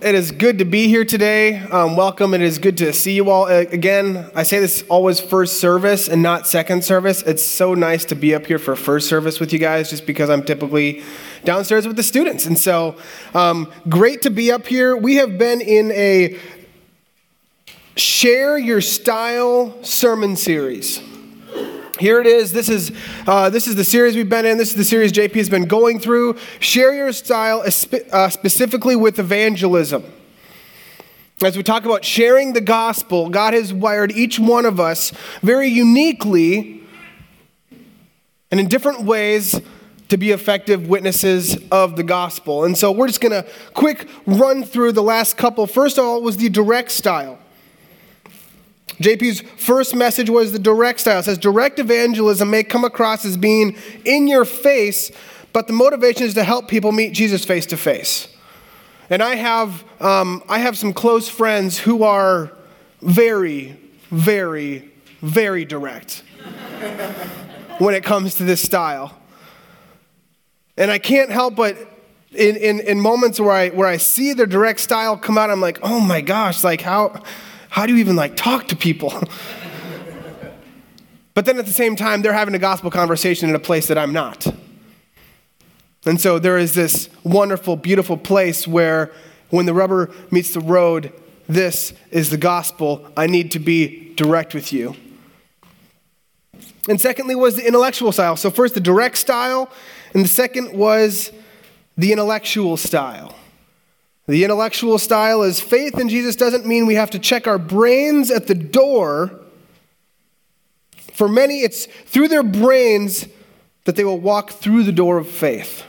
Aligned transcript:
it 0.00 0.14
is 0.14 0.30
good 0.30 0.58
to 0.58 0.64
be 0.64 0.86
here 0.86 1.04
today. 1.04 1.58
Um, 1.58 1.96
welcome. 1.96 2.32
It 2.32 2.40
is 2.40 2.58
good 2.58 2.76
to 2.78 2.92
see 2.92 3.14
you 3.14 3.30
all 3.30 3.46
uh, 3.46 3.64
again. 3.70 4.30
I 4.34 4.44
say 4.44 4.60
this 4.60 4.84
always 4.88 5.18
first 5.18 5.60
service 5.60 6.08
and 6.08 6.22
not 6.22 6.46
second 6.46 6.84
service. 6.84 7.22
It's 7.22 7.44
so 7.44 7.74
nice 7.74 8.04
to 8.06 8.14
be 8.14 8.34
up 8.34 8.46
here 8.46 8.58
for 8.58 8.76
first 8.76 9.08
service 9.08 9.40
with 9.40 9.52
you 9.52 9.58
guys, 9.58 9.90
just 9.90 10.06
because 10.06 10.30
I'm 10.30 10.44
typically 10.44 11.02
downstairs 11.44 11.86
with 11.86 11.96
the 11.96 12.02
students. 12.04 12.46
And 12.46 12.58
so, 12.58 12.96
um, 13.34 13.72
great 13.88 14.22
to 14.22 14.30
be 14.30 14.52
up 14.52 14.66
here. 14.66 14.96
We 14.96 15.16
have 15.16 15.36
been 15.36 15.60
in 15.60 15.90
a 15.92 16.38
share 17.96 18.56
your 18.56 18.80
style 18.80 19.82
sermon 19.82 20.36
series. 20.36 21.07
Here 21.98 22.20
it 22.20 22.28
is. 22.28 22.52
This 22.52 22.68
is, 22.68 22.92
uh, 23.26 23.50
this 23.50 23.66
is 23.66 23.74
the 23.74 23.82
series 23.82 24.14
we've 24.14 24.28
been 24.28 24.46
in. 24.46 24.56
This 24.56 24.70
is 24.70 24.76
the 24.76 24.84
series 24.84 25.10
JP 25.12 25.34
has 25.34 25.50
been 25.50 25.64
going 25.64 25.98
through. 25.98 26.36
Share 26.60 26.94
your 26.94 27.12
style, 27.12 27.64
uh, 28.12 28.28
specifically 28.28 28.94
with 28.94 29.18
evangelism. 29.18 30.04
As 31.42 31.56
we 31.56 31.64
talk 31.64 31.84
about 31.84 32.04
sharing 32.04 32.52
the 32.52 32.60
gospel, 32.60 33.28
God 33.30 33.52
has 33.52 33.72
wired 33.72 34.12
each 34.12 34.38
one 34.38 34.64
of 34.64 34.78
us 34.78 35.12
very 35.42 35.68
uniquely 35.68 36.82
and 38.50 38.60
in 38.60 38.68
different 38.68 39.02
ways 39.02 39.60
to 40.08 40.16
be 40.16 40.30
effective 40.30 40.88
witnesses 40.88 41.58
of 41.70 41.96
the 41.96 42.04
gospel. 42.04 42.64
And 42.64 42.78
so 42.78 42.92
we're 42.92 43.08
just 43.08 43.20
going 43.20 43.42
to 43.42 43.48
quick 43.74 44.08
run 44.24 44.62
through 44.62 44.92
the 44.92 45.02
last 45.02 45.36
couple. 45.36 45.66
First 45.66 45.98
of 45.98 46.04
all, 46.04 46.22
was 46.22 46.36
the 46.36 46.48
direct 46.48 46.92
style. 46.92 47.38
JP's 49.00 49.42
first 49.56 49.94
message 49.94 50.28
was 50.28 50.52
the 50.52 50.58
direct 50.58 51.00
style. 51.00 51.20
It 51.20 51.24
says 51.24 51.38
direct 51.38 51.78
evangelism 51.78 52.50
may 52.50 52.64
come 52.64 52.84
across 52.84 53.24
as 53.24 53.36
being 53.36 53.76
in 54.04 54.26
your 54.26 54.44
face, 54.44 55.10
but 55.52 55.66
the 55.66 55.72
motivation 55.72 56.24
is 56.24 56.34
to 56.34 56.44
help 56.44 56.68
people 56.68 56.90
meet 56.92 57.12
Jesus 57.12 57.44
face 57.44 57.66
to 57.66 57.76
face. 57.76 58.28
And 59.10 59.22
I 59.22 59.36
have, 59.36 59.84
um, 60.00 60.42
I 60.48 60.58
have 60.58 60.76
some 60.76 60.92
close 60.92 61.28
friends 61.28 61.78
who 61.78 62.02
are 62.02 62.52
very, 63.00 63.78
very, 64.10 64.90
very 65.22 65.64
direct 65.64 66.22
when 67.78 67.94
it 67.94 68.04
comes 68.04 68.34
to 68.36 68.44
this 68.44 68.60
style. 68.60 69.16
And 70.76 70.90
I 70.90 70.98
can't 70.98 71.30
help 71.30 71.56
but 71.56 71.76
in, 72.32 72.56
in, 72.56 72.80
in 72.80 73.00
moments 73.00 73.40
where 73.40 73.52
I, 73.52 73.70
where 73.70 73.88
I 73.88 73.96
see 73.96 74.32
the 74.32 74.46
direct 74.46 74.80
style 74.80 75.16
come 75.16 75.38
out, 75.38 75.50
I'm 75.50 75.60
like, 75.60 75.78
oh 75.82 76.00
my 76.00 76.20
gosh, 76.20 76.62
like 76.62 76.80
how 76.80 77.22
how 77.68 77.86
do 77.86 77.92
you 77.92 77.98
even 77.98 78.16
like 78.16 78.36
talk 78.36 78.68
to 78.68 78.76
people? 78.76 79.10
but 81.34 81.44
then 81.44 81.58
at 81.58 81.66
the 81.66 81.72
same 81.72 81.96
time, 81.96 82.22
they're 82.22 82.32
having 82.32 82.54
a 82.54 82.58
gospel 82.58 82.90
conversation 82.90 83.48
in 83.48 83.54
a 83.54 83.60
place 83.60 83.88
that 83.88 83.98
I'm 83.98 84.12
not. 84.12 84.46
And 86.06 86.20
so 86.20 86.38
there 86.38 86.58
is 86.58 86.74
this 86.74 87.10
wonderful, 87.24 87.76
beautiful 87.76 88.16
place 88.16 88.66
where 88.66 89.12
when 89.50 89.66
the 89.66 89.74
rubber 89.74 90.10
meets 90.30 90.54
the 90.54 90.60
road, 90.60 91.12
this 91.48 91.92
is 92.10 92.30
the 92.30 92.36
gospel. 92.36 93.10
I 93.16 93.26
need 93.26 93.50
to 93.52 93.58
be 93.58 94.14
direct 94.14 94.54
with 94.54 94.72
you. 94.72 94.94
And 96.88 97.00
secondly, 97.00 97.34
was 97.34 97.56
the 97.56 97.66
intellectual 97.66 98.12
style. 98.12 98.36
So, 98.36 98.50
first, 98.50 98.74
the 98.74 98.80
direct 98.80 99.18
style, 99.18 99.70
and 100.14 100.24
the 100.24 100.28
second 100.28 100.72
was 100.72 101.32
the 101.98 102.12
intellectual 102.12 102.76
style. 102.76 103.34
The 104.28 104.44
intellectual 104.44 104.98
style 104.98 105.42
is 105.42 105.58
faith 105.58 105.98
in 105.98 106.10
Jesus 106.10 106.36
doesn't 106.36 106.66
mean 106.66 106.84
we 106.84 106.96
have 106.96 107.10
to 107.12 107.18
check 107.18 107.46
our 107.46 107.58
brains 107.58 108.30
at 108.30 108.46
the 108.46 108.54
door. 108.54 109.40
For 111.14 111.30
many, 111.30 111.62
it's 111.62 111.86
through 111.86 112.28
their 112.28 112.42
brains 112.42 113.26
that 113.84 113.96
they 113.96 114.04
will 114.04 114.20
walk 114.20 114.50
through 114.50 114.82
the 114.82 114.92
door 114.92 115.16
of 115.16 115.26
faith. 115.26 115.82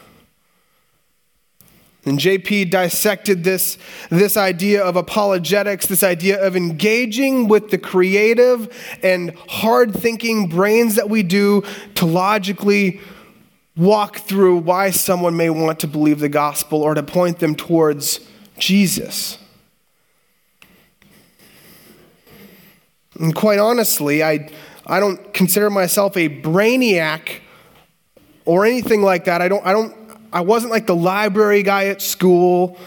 And 2.06 2.18
JP 2.18 2.72
dissected 2.72 3.44
this, 3.44 3.78
this 4.10 4.38
idea 4.38 4.86
of 4.86 4.96
apologetics, 4.96 5.88
this 5.88 6.02
idea 6.02 6.42
of 6.42 6.56
engaging 6.56 7.50
with 7.50 7.72
the 7.72 7.78
creative 7.78 8.74
and 9.04 9.36
hard 9.50 9.94
thinking 9.94 10.48
brains 10.48 10.96
that 10.96 11.10
we 11.10 11.24
do 11.24 11.62
to 11.96 12.06
logically 12.06 13.02
walk 13.76 14.20
through 14.20 14.60
why 14.60 14.92
someone 14.92 15.36
may 15.36 15.50
want 15.50 15.82
to 15.82 15.88
believe 15.88 16.20
the 16.20 16.30
gospel 16.30 16.82
or 16.82 16.94
to 16.94 17.04
point 17.04 17.40
them 17.40 17.54
towards 17.54 18.29
Jesus. 18.60 19.38
And 23.20 23.36
quite 23.36 23.60
honestly, 23.60 24.24
I, 24.24 24.50
I 24.86 25.00
don't 25.00 25.34
consider 25.34 25.70
myself 25.70 26.16
a 26.16 26.30
brainiac 26.30 27.42
or 28.46 28.66
anything 28.66 29.02
like 29.02 29.26
that. 29.26 29.42
I 29.42 29.48
don't, 29.48 29.66
I 29.66 29.72
don't, 29.72 29.96
I 30.32 30.42
wasn't 30.42 30.72
like 30.72 30.88
the 30.88 30.96
library 30.96 31.64
guy 31.64 31.88
at 31.88 32.02
school. 32.02 32.78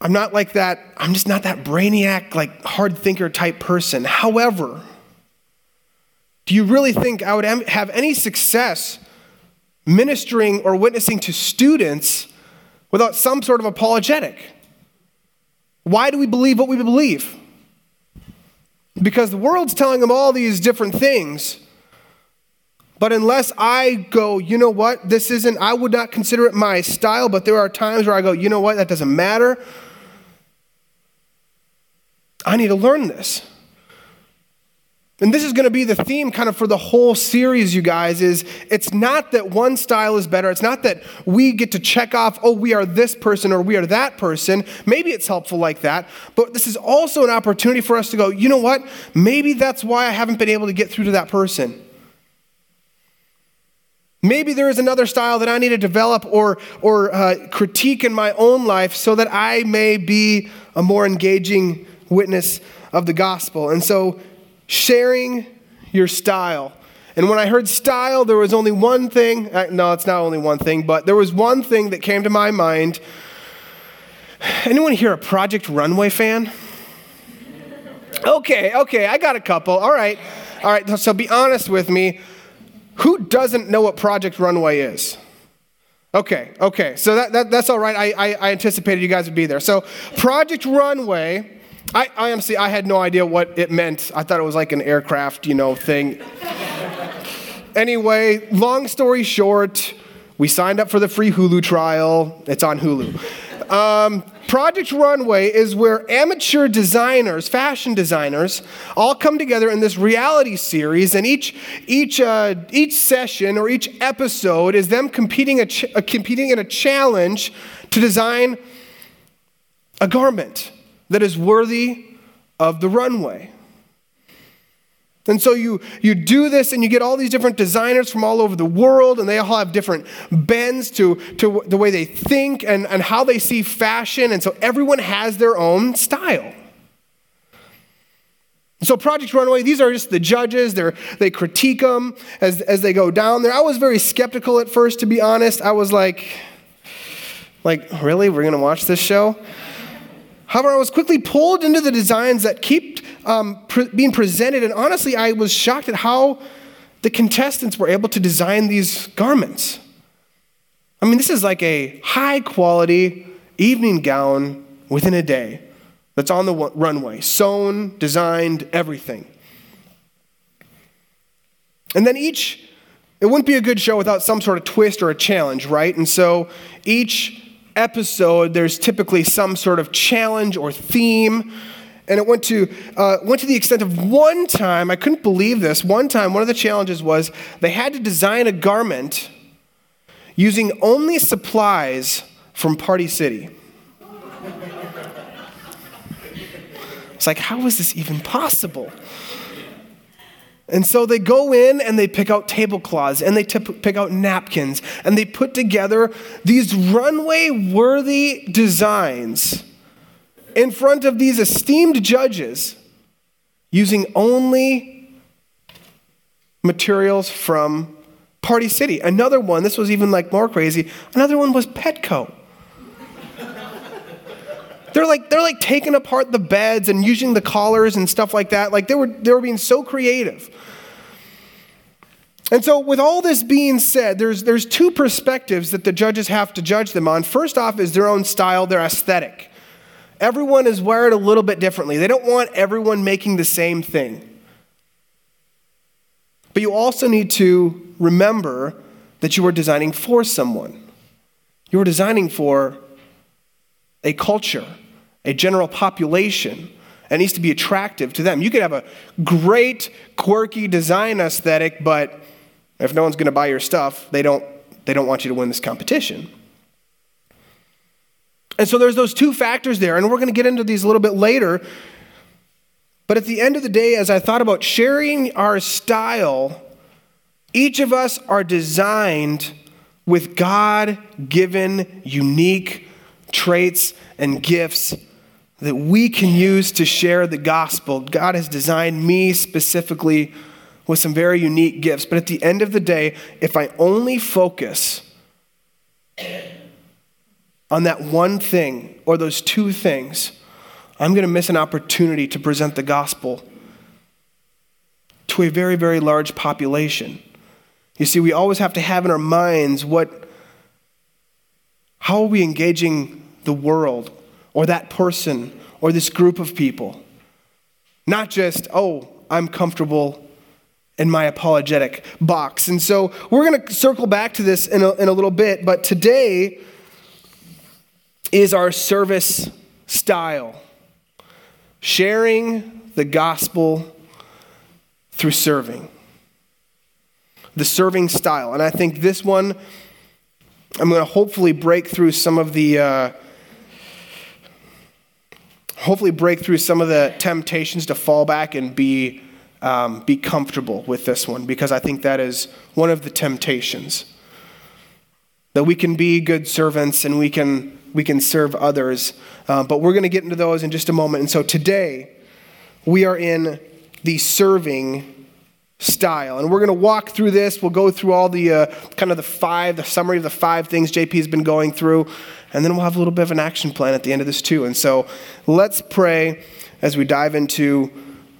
I'm 0.00 0.12
not 0.12 0.34
like 0.34 0.52
that, 0.52 0.80
I'm 0.98 1.14
just 1.14 1.26
not 1.26 1.44
that 1.44 1.64
brainiac, 1.64 2.34
like 2.34 2.62
hard 2.64 2.98
thinker 2.98 3.30
type 3.30 3.58
person. 3.58 4.04
However, 4.04 4.82
do 6.44 6.54
you 6.54 6.64
really 6.64 6.92
think 6.92 7.22
I 7.22 7.34
would 7.34 7.44
have 7.44 7.90
any 7.90 8.14
success 8.14 8.98
ministering 9.86 10.60
or 10.62 10.76
witnessing 10.76 11.18
to 11.20 11.32
students 11.32 12.28
without 12.90 13.14
some 13.14 13.42
sort 13.42 13.60
of 13.60 13.66
apologetic. 13.66 14.38
Why 15.82 16.10
do 16.10 16.18
we 16.18 16.26
believe 16.26 16.58
what 16.58 16.68
we 16.68 16.76
believe? 16.76 17.36
Because 19.00 19.30
the 19.30 19.36
world's 19.36 19.74
telling 19.74 20.00
them 20.00 20.10
all 20.10 20.32
these 20.32 20.58
different 20.58 20.94
things. 20.94 21.58
But 22.98 23.12
unless 23.12 23.52
I 23.58 24.06
go, 24.10 24.38
you 24.38 24.56
know 24.56 24.70
what, 24.70 25.08
this 25.08 25.30
isn't, 25.30 25.58
I 25.58 25.74
would 25.74 25.92
not 25.92 26.10
consider 26.10 26.46
it 26.46 26.54
my 26.54 26.80
style, 26.80 27.28
but 27.28 27.44
there 27.44 27.58
are 27.58 27.68
times 27.68 28.06
where 28.06 28.16
I 28.16 28.22
go, 28.22 28.32
you 28.32 28.48
know 28.48 28.60
what, 28.60 28.76
that 28.76 28.88
doesn't 28.88 29.14
matter. 29.14 29.58
I 32.46 32.56
need 32.56 32.68
to 32.68 32.74
learn 32.74 33.08
this. 33.08 33.42
And 35.18 35.32
this 35.32 35.44
is 35.44 35.54
going 35.54 35.64
to 35.64 35.70
be 35.70 35.84
the 35.84 35.94
theme 35.94 36.30
kind 36.30 36.46
of 36.46 36.58
for 36.58 36.66
the 36.66 36.76
whole 36.76 37.14
series, 37.14 37.74
you 37.74 37.80
guys, 37.80 38.20
is 38.20 38.44
it's 38.68 38.92
not 38.92 39.32
that 39.32 39.48
one 39.48 39.78
style 39.78 40.18
is 40.18 40.26
better. 40.26 40.50
It's 40.50 40.60
not 40.60 40.82
that 40.82 41.02
we 41.24 41.52
get 41.52 41.72
to 41.72 41.78
check 41.78 42.14
off, 42.14 42.38
oh, 42.42 42.52
we 42.52 42.74
are 42.74 42.84
this 42.84 43.14
person 43.14 43.50
or 43.50 43.62
we 43.62 43.76
are 43.76 43.86
that 43.86 44.18
person. 44.18 44.62
Maybe 44.84 45.12
it's 45.12 45.26
helpful 45.26 45.56
like 45.56 45.80
that. 45.80 46.06
But 46.34 46.52
this 46.52 46.66
is 46.66 46.76
also 46.76 47.24
an 47.24 47.30
opportunity 47.30 47.80
for 47.80 47.96
us 47.96 48.10
to 48.10 48.18
go, 48.18 48.28
you 48.28 48.50
know 48.50 48.58
what? 48.58 48.82
Maybe 49.14 49.54
that's 49.54 49.82
why 49.82 50.06
I 50.06 50.10
haven't 50.10 50.38
been 50.38 50.50
able 50.50 50.66
to 50.66 50.74
get 50.74 50.90
through 50.90 51.06
to 51.06 51.12
that 51.12 51.28
person. 51.28 51.82
Maybe 54.22 54.52
there 54.52 54.68
is 54.68 54.78
another 54.78 55.06
style 55.06 55.38
that 55.38 55.48
I 55.48 55.56
need 55.56 55.70
to 55.70 55.78
develop 55.78 56.26
or, 56.26 56.58
or 56.82 57.14
uh, 57.14 57.48
critique 57.50 58.04
in 58.04 58.12
my 58.12 58.32
own 58.32 58.66
life 58.66 58.94
so 58.94 59.14
that 59.14 59.28
I 59.32 59.62
may 59.62 59.96
be 59.96 60.50
a 60.74 60.82
more 60.82 61.06
engaging 61.06 61.86
witness 62.10 62.60
of 62.92 63.06
the 63.06 63.12
gospel. 63.14 63.70
And 63.70 63.82
so, 63.82 64.20
sharing 64.66 65.46
your 65.92 66.08
style. 66.08 66.72
And 67.16 67.30
when 67.30 67.38
I 67.38 67.46
heard 67.46 67.66
style, 67.66 68.24
there 68.24 68.36
was 68.36 68.52
only 68.52 68.72
one 68.72 69.08
thing. 69.08 69.54
Uh, 69.54 69.68
no, 69.70 69.92
it's 69.92 70.06
not 70.06 70.20
only 70.20 70.38
one 70.38 70.58
thing, 70.58 70.84
but 70.84 71.06
there 71.06 71.16
was 71.16 71.32
one 71.32 71.62
thing 71.62 71.90
that 71.90 72.02
came 72.02 72.22
to 72.24 72.30
my 72.30 72.50
mind. 72.50 73.00
Anyone 74.64 74.92
here 74.92 75.12
a 75.12 75.18
Project 75.18 75.68
Runway 75.68 76.10
fan? 76.10 76.52
Okay, 78.26 78.74
okay, 78.74 79.06
I 79.06 79.18
got 79.18 79.36
a 79.36 79.40
couple. 79.40 79.74
All 79.74 79.92
right, 79.92 80.18
all 80.62 80.70
right. 80.70 80.98
So 80.98 81.12
be 81.14 81.28
honest 81.28 81.68
with 81.68 81.88
me. 81.88 82.20
Who 82.96 83.18
doesn't 83.18 83.68
know 83.68 83.82
what 83.82 83.96
Project 83.96 84.38
Runway 84.38 84.80
is? 84.80 85.18
Okay, 86.14 86.54
okay. 86.60 86.96
So 86.96 87.14
that, 87.14 87.32
that 87.32 87.50
that's 87.50 87.68
all 87.68 87.78
right. 87.78 87.94
I, 87.94 88.12
I, 88.12 88.32
I 88.34 88.52
anticipated 88.52 89.02
you 89.02 89.08
guys 89.08 89.26
would 89.26 89.34
be 89.34 89.44
there. 89.44 89.60
So 89.60 89.82
Project 90.16 90.64
Runway 90.64 91.60
I, 91.94 92.08
I 92.16 92.32
honestly, 92.32 92.56
I 92.56 92.68
had 92.68 92.86
no 92.86 92.98
idea 93.00 93.24
what 93.24 93.58
it 93.58 93.70
meant. 93.70 94.10
I 94.14 94.22
thought 94.22 94.40
it 94.40 94.44
was 94.44 94.54
like 94.54 94.72
an 94.72 94.82
aircraft, 94.82 95.46
you 95.46 95.54
know, 95.54 95.74
thing. 95.74 96.20
anyway, 97.74 98.48
long 98.50 98.88
story 98.88 99.22
short, 99.22 99.94
we 100.38 100.48
signed 100.48 100.80
up 100.80 100.90
for 100.90 100.98
the 100.98 101.08
free 101.08 101.30
Hulu 101.30 101.62
trial. 101.62 102.42
It's 102.46 102.62
on 102.62 102.80
Hulu. 102.80 103.70
Um, 103.70 104.22
Project 104.46 104.92
Runway 104.92 105.52
is 105.52 105.74
where 105.74 106.08
amateur 106.10 106.68
designers, 106.68 107.48
fashion 107.48 107.94
designers, 107.94 108.62
all 108.96 109.14
come 109.14 109.38
together 109.38 109.68
in 109.68 109.80
this 109.80 109.96
reality 109.96 110.54
series, 110.54 111.16
and 111.16 111.26
each 111.26 111.56
each 111.88 112.20
uh, 112.20 112.54
each 112.70 112.94
session 112.94 113.58
or 113.58 113.68
each 113.68 113.90
episode 114.00 114.76
is 114.76 114.86
them 114.86 115.08
competing 115.08 115.60
a 115.60 115.66
ch- 115.66 115.86
uh, 115.96 116.02
competing 116.06 116.50
in 116.50 116.60
a 116.60 116.64
challenge 116.64 117.52
to 117.90 117.98
design 117.98 118.56
a 120.00 120.06
garment 120.06 120.70
that 121.08 121.22
is 121.22 121.38
worthy 121.38 122.06
of 122.58 122.80
the 122.80 122.88
runway. 122.88 123.50
And 125.28 125.42
so 125.42 125.54
you, 125.54 125.80
you 126.02 126.14
do 126.14 126.48
this 126.48 126.72
and 126.72 126.82
you 126.82 126.88
get 126.88 127.02
all 127.02 127.16
these 127.16 127.30
different 127.30 127.56
designers 127.56 128.10
from 128.10 128.22
all 128.22 128.40
over 128.40 128.54
the 128.54 128.64
world, 128.64 129.18
and 129.18 129.28
they 129.28 129.38
all 129.38 129.58
have 129.58 129.72
different 129.72 130.06
bends 130.30 130.90
to, 130.92 131.16
to 131.38 131.62
the 131.66 131.76
way 131.76 131.90
they 131.90 132.04
think 132.04 132.62
and, 132.62 132.86
and 132.86 133.02
how 133.02 133.24
they 133.24 133.38
see 133.38 133.62
fashion. 133.62 134.30
And 134.30 134.42
so 134.42 134.56
everyone 134.62 135.00
has 135.00 135.38
their 135.38 135.56
own 135.56 135.96
style. 135.96 136.54
So, 138.82 138.96
Project 138.96 139.32
Runway, 139.32 139.62
these 139.62 139.80
are 139.80 139.90
just 139.90 140.10
the 140.10 140.20
judges. 140.20 140.74
They're, 140.74 140.94
they 141.18 141.30
critique 141.30 141.80
them 141.80 142.14
as, 142.42 142.60
as 142.60 142.82
they 142.82 142.92
go 142.92 143.10
down 143.10 143.42
there. 143.42 143.52
I 143.52 143.60
was 143.60 143.78
very 143.78 143.98
skeptical 143.98 144.60
at 144.60 144.68
first, 144.68 145.00
to 145.00 145.06
be 145.06 145.20
honest. 145.20 145.62
I 145.62 145.72
was 145.72 145.92
like, 145.92 146.38
like, 147.64 147.90
really? 148.02 148.28
We're 148.28 148.42
going 148.42 148.52
to 148.52 148.58
watch 148.58 148.84
this 148.84 149.00
show? 149.00 149.34
However, 150.46 150.70
I 150.70 150.76
was 150.76 150.90
quickly 150.90 151.18
pulled 151.18 151.64
into 151.64 151.80
the 151.80 151.90
designs 151.90 152.44
that 152.44 152.62
kept 152.62 153.02
um, 153.24 153.64
pre- 153.66 153.88
being 153.88 154.12
presented, 154.12 154.62
and 154.62 154.72
honestly, 154.72 155.16
I 155.16 155.32
was 155.32 155.52
shocked 155.52 155.88
at 155.88 155.96
how 155.96 156.38
the 157.02 157.10
contestants 157.10 157.78
were 157.78 157.88
able 157.88 158.08
to 158.10 158.20
design 158.20 158.68
these 158.68 159.08
garments. 159.08 159.80
I 161.02 161.06
mean, 161.06 161.18
this 161.18 161.30
is 161.30 161.44
like 161.44 161.62
a 161.62 162.00
high 162.00 162.40
quality 162.40 163.26
evening 163.58 164.00
gown 164.00 164.64
within 164.88 165.14
a 165.14 165.22
day 165.22 165.62
that's 166.14 166.30
on 166.30 166.46
the 166.46 166.54
runway, 166.54 167.20
sewn, 167.20 167.96
designed, 167.98 168.68
everything. 168.72 169.26
And 171.94 172.06
then 172.06 172.16
each, 172.16 172.68
it 173.20 173.26
wouldn't 173.26 173.46
be 173.46 173.54
a 173.54 173.60
good 173.60 173.80
show 173.80 173.96
without 173.96 174.22
some 174.22 174.40
sort 174.40 174.58
of 174.58 174.64
twist 174.64 175.02
or 175.02 175.10
a 175.10 175.14
challenge, 175.14 175.66
right? 175.66 175.94
And 175.96 176.08
so 176.08 176.48
each 176.84 177.45
episode, 177.76 178.54
there's 178.54 178.78
typically 178.78 179.22
some 179.22 179.54
sort 179.54 179.78
of 179.78 179.92
challenge 179.92 180.56
or 180.56 180.72
theme. 180.72 181.52
And 182.08 182.18
it 182.18 182.26
went 182.26 182.44
to, 182.44 182.72
uh, 182.96 183.18
went 183.24 183.40
to 183.40 183.46
the 183.46 183.56
extent 183.56 183.82
of 183.82 183.98
one 183.98 184.46
time, 184.46 184.90
I 184.90 184.96
couldn't 184.96 185.22
believe 185.22 185.60
this, 185.60 185.84
one 185.84 186.08
time, 186.08 186.34
one 186.34 186.42
of 186.42 186.48
the 186.48 186.54
challenges 186.54 187.02
was 187.02 187.30
they 187.60 187.70
had 187.70 187.92
to 187.94 187.98
design 187.98 188.46
a 188.46 188.52
garment 188.52 189.28
using 190.36 190.72
only 190.82 191.18
supplies 191.18 192.22
from 192.52 192.76
Party 192.76 193.08
City. 193.08 193.50
It's 197.14 197.26
like, 197.26 197.38
how 197.38 197.66
is 197.66 197.78
this 197.78 197.96
even 197.96 198.20
possible? 198.20 198.92
And 200.68 200.84
so 200.84 201.06
they 201.06 201.20
go 201.20 201.52
in 201.52 201.80
and 201.80 201.98
they 201.98 202.08
pick 202.08 202.28
out 202.28 202.48
tablecloths 202.48 203.22
and 203.22 203.36
they 203.36 203.44
pick 203.44 203.96
out 203.96 204.10
napkins 204.10 204.82
and 205.04 205.16
they 205.16 205.24
put 205.24 205.54
together 205.54 206.12
these 206.44 206.74
runway 206.74 207.50
worthy 207.50 208.48
designs 208.50 209.62
in 210.56 210.72
front 210.72 211.04
of 211.04 211.18
these 211.18 211.38
esteemed 211.38 212.02
judges 212.02 212.74
using 213.70 214.10
only 214.16 215.08
materials 216.64 217.30
from 217.30 217.96
Party 218.42 218.68
City. 218.68 218.98
Another 219.00 219.38
one, 219.38 219.62
this 219.62 219.78
was 219.78 219.90
even 219.90 220.10
like 220.10 220.32
more 220.32 220.48
crazy, 220.48 220.90
another 221.14 221.38
one 221.38 221.52
was 221.52 221.66
Petco. 221.66 222.32
They're 224.96 225.04
like 225.04 225.28
they're 225.28 225.42
like 225.42 225.60
taking 225.60 225.94
apart 225.94 226.32
the 226.32 226.38
beds 226.38 226.88
and 226.88 227.04
using 227.04 227.34
the 227.34 227.42
collars 227.42 227.96
and 227.96 228.08
stuff 228.08 228.32
like 228.32 228.48
that. 228.48 228.72
Like 228.72 228.88
they 228.88 228.94
were 228.94 229.06
they 229.06 229.30
were 229.30 229.42
being 229.42 229.58
so 229.58 229.82
creative. 229.82 230.48
And 232.50 232.64
so, 232.64 232.78
with 232.78 232.98
all 232.98 233.20
this 233.20 233.42
being 233.42 233.78
said, 233.78 234.18
there's, 234.18 234.44
there's 234.44 234.64
two 234.64 234.90
perspectives 234.92 235.72
that 235.72 235.84
the 235.84 235.92
judges 235.92 236.28
have 236.28 236.54
to 236.54 236.62
judge 236.62 236.92
them 236.92 237.08
on. 237.08 237.24
First 237.24 237.58
off, 237.58 237.78
is 237.78 237.92
their 237.92 238.06
own 238.06 238.24
style, 238.24 238.66
their 238.66 238.80
aesthetic. 238.80 239.50
Everyone 240.18 240.66
is 240.66 240.80
wired 240.80 241.12
a 241.12 241.16
little 241.16 241.42
bit 241.42 241.58
differently. 241.58 241.98
They 241.98 242.06
don't 242.06 242.24
want 242.24 242.50
everyone 242.54 243.04
making 243.04 243.36
the 243.36 243.44
same 243.44 243.82
thing. 243.82 244.38
But 246.54 246.62
you 246.62 246.72
also 246.72 247.06
need 247.06 247.30
to 247.32 247.94
remember 247.98 248.80
that 249.20 249.36
you 249.36 249.44
are 249.44 249.52
designing 249.52 249.92
for 249.92 250.24
someone. 250.24 250.88
You 251.70 251.80
are 251.80 251.84
designing 251.84 252.28
for 252.30 252.78
a 254.04 254.12
culture, 254.12 254.64
a 255.26 255.34
general 255.34 255.68
population. 255.68 256.70
It 257.10 257.18
needs 257.18 257.34
to 257.34 257.40
be 257.40 257.50
attractive 257.50 258.12
to 258.14 258.22
them. 258.22 258.42
You 258.42 258.50
could 258.50 258.62
have 258.62 258.72
a 258.72 258.84
great, 259.22 259.90
quirky 260.16 260.66
design 260.66 261.20
aesthetic, 261.20 261.84
but 261.84 262.18
if 262.78 262.94
no 262.94 263.02
one's 263.02 263.16
going 263.16 263.26
to 263.26 263.32
buy 263.32 263.46
your 263.46 263.60
stuff, 263.60 264.08
they 264.10 264.22
don't, 264.22 264.44
they 264.86 264.92
don't 264.92 265.06
want 265.06 265.24
you 265.24 265.28
to 265.28 265.34
win 265.34 265.48
this 265.48 265.60
competition. 265.60 266.30
And 268.58 268.68
so 268.68 268.78
there's 268.78 268.96
those 268.96 269.12
two 269.12 269.32
factors 269.32 269.78
there, 269.78 269.96
and 269.96 270.10
we're 270.10 270.16
going 270.16 270.28
to 270.28 270.32
get 270.32 270.46
into 270.46 270.64
these 270.64 270.82
a 270.82 270.86
little 270.86 271.00
bit 271.00 271.14
later. 271.14 271.60
But 273.06 273.16
at 273.16 273.24
the 273.24 273.40
end 273.40 273.56
of 273.56 273.62
the 273.62 273.68
day, 273.68 273.94
as 273.94 274.10
I 274.10 274.18
thought 274.18 274.40
about 274.40 274.62
sharing 274.62 275.34
our 275.36 275.60
style, 275.60 276.60
each 277.52 277.78
of 277.80 277.92
us 277.92 278.18
are 278.26 278.42
designed 278.42 279.52
with 280.06 280.36
God 280.36 280.98
given 281.28 282.02
unique 282.04 282.88
traits 283.32 283.92
and 284.18 284.42
gifts 284.42 284.94
that 285.58 285.74
we 285.74 286.08
can 286.08 286.34
use 286.34 286.70
to 286.72 286.84
share 286.84 287.26
the 287.26 287.38
gospel. 287.38 288.00
God 288.00 288.34
has 288.34 288.48
designed 288.48 289.06
me 289.06 289.32
specifically 289.32 290.32
with 290.86 290.98
some 290.98 291.14
very 291.14 291.40
unique 291.40 291.80
gifts. 291.80 292.04
But 292.04 292.18
at 292.18 292.26
the 292.26 292.42
end 292.42 292.62
of 292.62 292.72
the 292.72 292.80
day, 292.80 293.14
if 293.40 293.56
I 293.56 293.68
only 293.78 294.18
focus 294.18 295.02
on 297.70 297.82
that 297.84 298.02
one 298.02 298.38
thing 298.38 299.00
or 299.06 299.16
those 299.16 299.40
two 299.40 299.72
things, 299.72 300.32
I'm 301.00 301.12
going 301.12 301.26
to 301.26 301.32
miss 301.32 301.48
an 301.48 301.56
opportunity 301.56 302.28
to 302.28 302.38
present 302.38 302.74
the 302.74 302.82
gospel 302.82 303.42
to 305.28 305.42
a 305.42 305.48
very, 305.48 305.76
very 305.76 306.00
large 306.00 306.34
population. 306.34 307.22
You 307.98 308.06
see, 308.06 308.20
we 308.20 308.32
always 308.32 308.58
have 308.58 308.74
to 308.74 308.80
have 308.80 309.04
in 309.04 309.10
our 309.10 309.18
minds 309.18 309.84
what, 309.84 310.28
how 311.98 312.22
are 312.22 312.28
we 312.28 312.42
engaging 312.42 313.26
the 313.44 313.52
world 313.52 314.10
or 314.56 314.64
that 314.64 314.88
person 314.88 315.52
or 315.82 315.92
this 315.92 316.08
group 316.08 316.38
of 316.38 316.54
people? 316.54 316.98
Not 318.06 318.30
just, 318.30 318.66
oh, 318.72 319.06
I'm 319.30 319.48
comfortable 319.48 320.26
in 320.96 321.10
my 321.10 321.24
apologetic 321.24 322.02
box. 322.22 322.66
And 322.66 322.80
so 322.80 323.12
we're 323.30 323.44
going 323.44 323.60
to 323.60 323.74
circle 323.74 324.06
back 324.06 324.32
to 324.34 324.42
this 324.42 324.66
in 324.66 324.82
a, 324.82 324.92
in 324.94 325.08
a 325.08 325.12
little 325.12 325.30
bit, 325.30 325.66
but 325.66 325.84
today 325.84 326.58
is 328.32 328.54
our 328.54 328.72
service 328.72 329.50
style 329.86 330.58
sharing 331.80 332.90
the 332.94 333.04
gospel 333.04 333.94
through 335.10 335.32
serving. 335.32 335.86
The 337.56 337.66
serving 337.66 338.08
style. 338.08 338.54
And 338.54 338.62
I 338.62 338.70
think 338.70 339.02
this 339.02 339.22
one, 339.22 339.54
I'm 340.80 340.88
going 340.88 341.00
to 341.00 341.04
hopefully 341.04 341.52
break 341.52 341.88
through 341.88 342.12
some 342.12 342.38
of 342.38 342.54
the. 342.54 342.78
Uh, 342.78 343.12
hopefully 345.76 346.10
break 346.10 346.40
through 346.40 346.58
some 346.58 346.80
of 346.80 346.88
the 346.88 347.14
temptations 347.18 347.86
to 347.86 347.94
fall 347.94 348.24
back 348.24 348.54
and 348.54 348.74
be 348.74 349.22
um, 349.62 350.00
be 350.00 350.16
comfortable 350.16 350.82
with 350.86 351.04
this 351.06 351.26
one 351.26 351.46
because 351.46 351.72
I 351.72 351.78
think 351.78 352.02
that 352.02 352.20
is 352.20 352.46
one 352.74 352.90
of 352.90 353.02
the 353.02 353.10
temptations. 353.10 354.04
That 355.54 355.64
we 355.64 355.74
can 355.74 355.96
be 355.96 356.20
good 356.20 356.46
servants 356.46 357.04
and 357.04 357.18
we 357.18 357.30
can, 357.30 357.78
we 357.94 358.04
can 358.04 358.20
serve 358.20 358.54
others. 358.54 359.14
Uh, 359.48 359.64
but 359.64 359.80
we're 359.80 359.92
going 359.92 360.02
to 360.02 360.08
get 360.08 360.22
into 360.22 360.36
those 360.36 360.62
in 360.62 360.70
just 360.70 360.88
a 360.88 360.92
moment. 360.92 361.22
And 361.22 361.30
so 361.30 361.42
today, 361.42 362.10
we 362.84 363.04
are 363.04 363.16
in 363.16 363.58
the 364.04 364.18
serving 364.18 365.26
style. 365.78 366.38
And 366.38 366.50
we're 366.50 366.60
going 366.60 366.68
to 366.68 366.74
walk 366.74 367.10
through 367.10 367.32
this. 367.32 367.60
We'll 367.60 367.70
go 367.70 367.90
through 367.90 368.12
all 368.12 368.28
the 368.28 368.52
uh, 368.52 368.66
kind 368.96 369.10
of 369.10 369.16
the 369.16 369.22
five, 369.22 369.76
the 369.76 369.84
summary 369.84 370.16
of 370.16 370.22
the 370.22 370.30
five 370.30 370.68
things 370.68 370.90
JP 370.92 371.12
has 371.14 371.26
been 371.26 371.42
going 371.42 371.72
through. 371.72 372.06
And 372.56 372.64
then 372.64 372.74
we'll 372.74 372.84
have 372.84 372.96
a 372.96 372.98
little 372.98 373.12
bit 373.12 373.20
of 373.20 373.30
an 373.30 373.38
action 373.38 373.70
plan 373.70 373.92
at 373.92 374.02
the 374.02 374.14
end 374.14 374.22
of 374.22 374.26
this, 374.26 374.40
too. 374.40 374.64
And 374.64 374.74
so 374.74 375.06
let's 375.46 375.82
pray 375.82 376.42
as 376.80 376.96
we 376.96 377.04
dive 377.04 377.34
into 377.34 377.92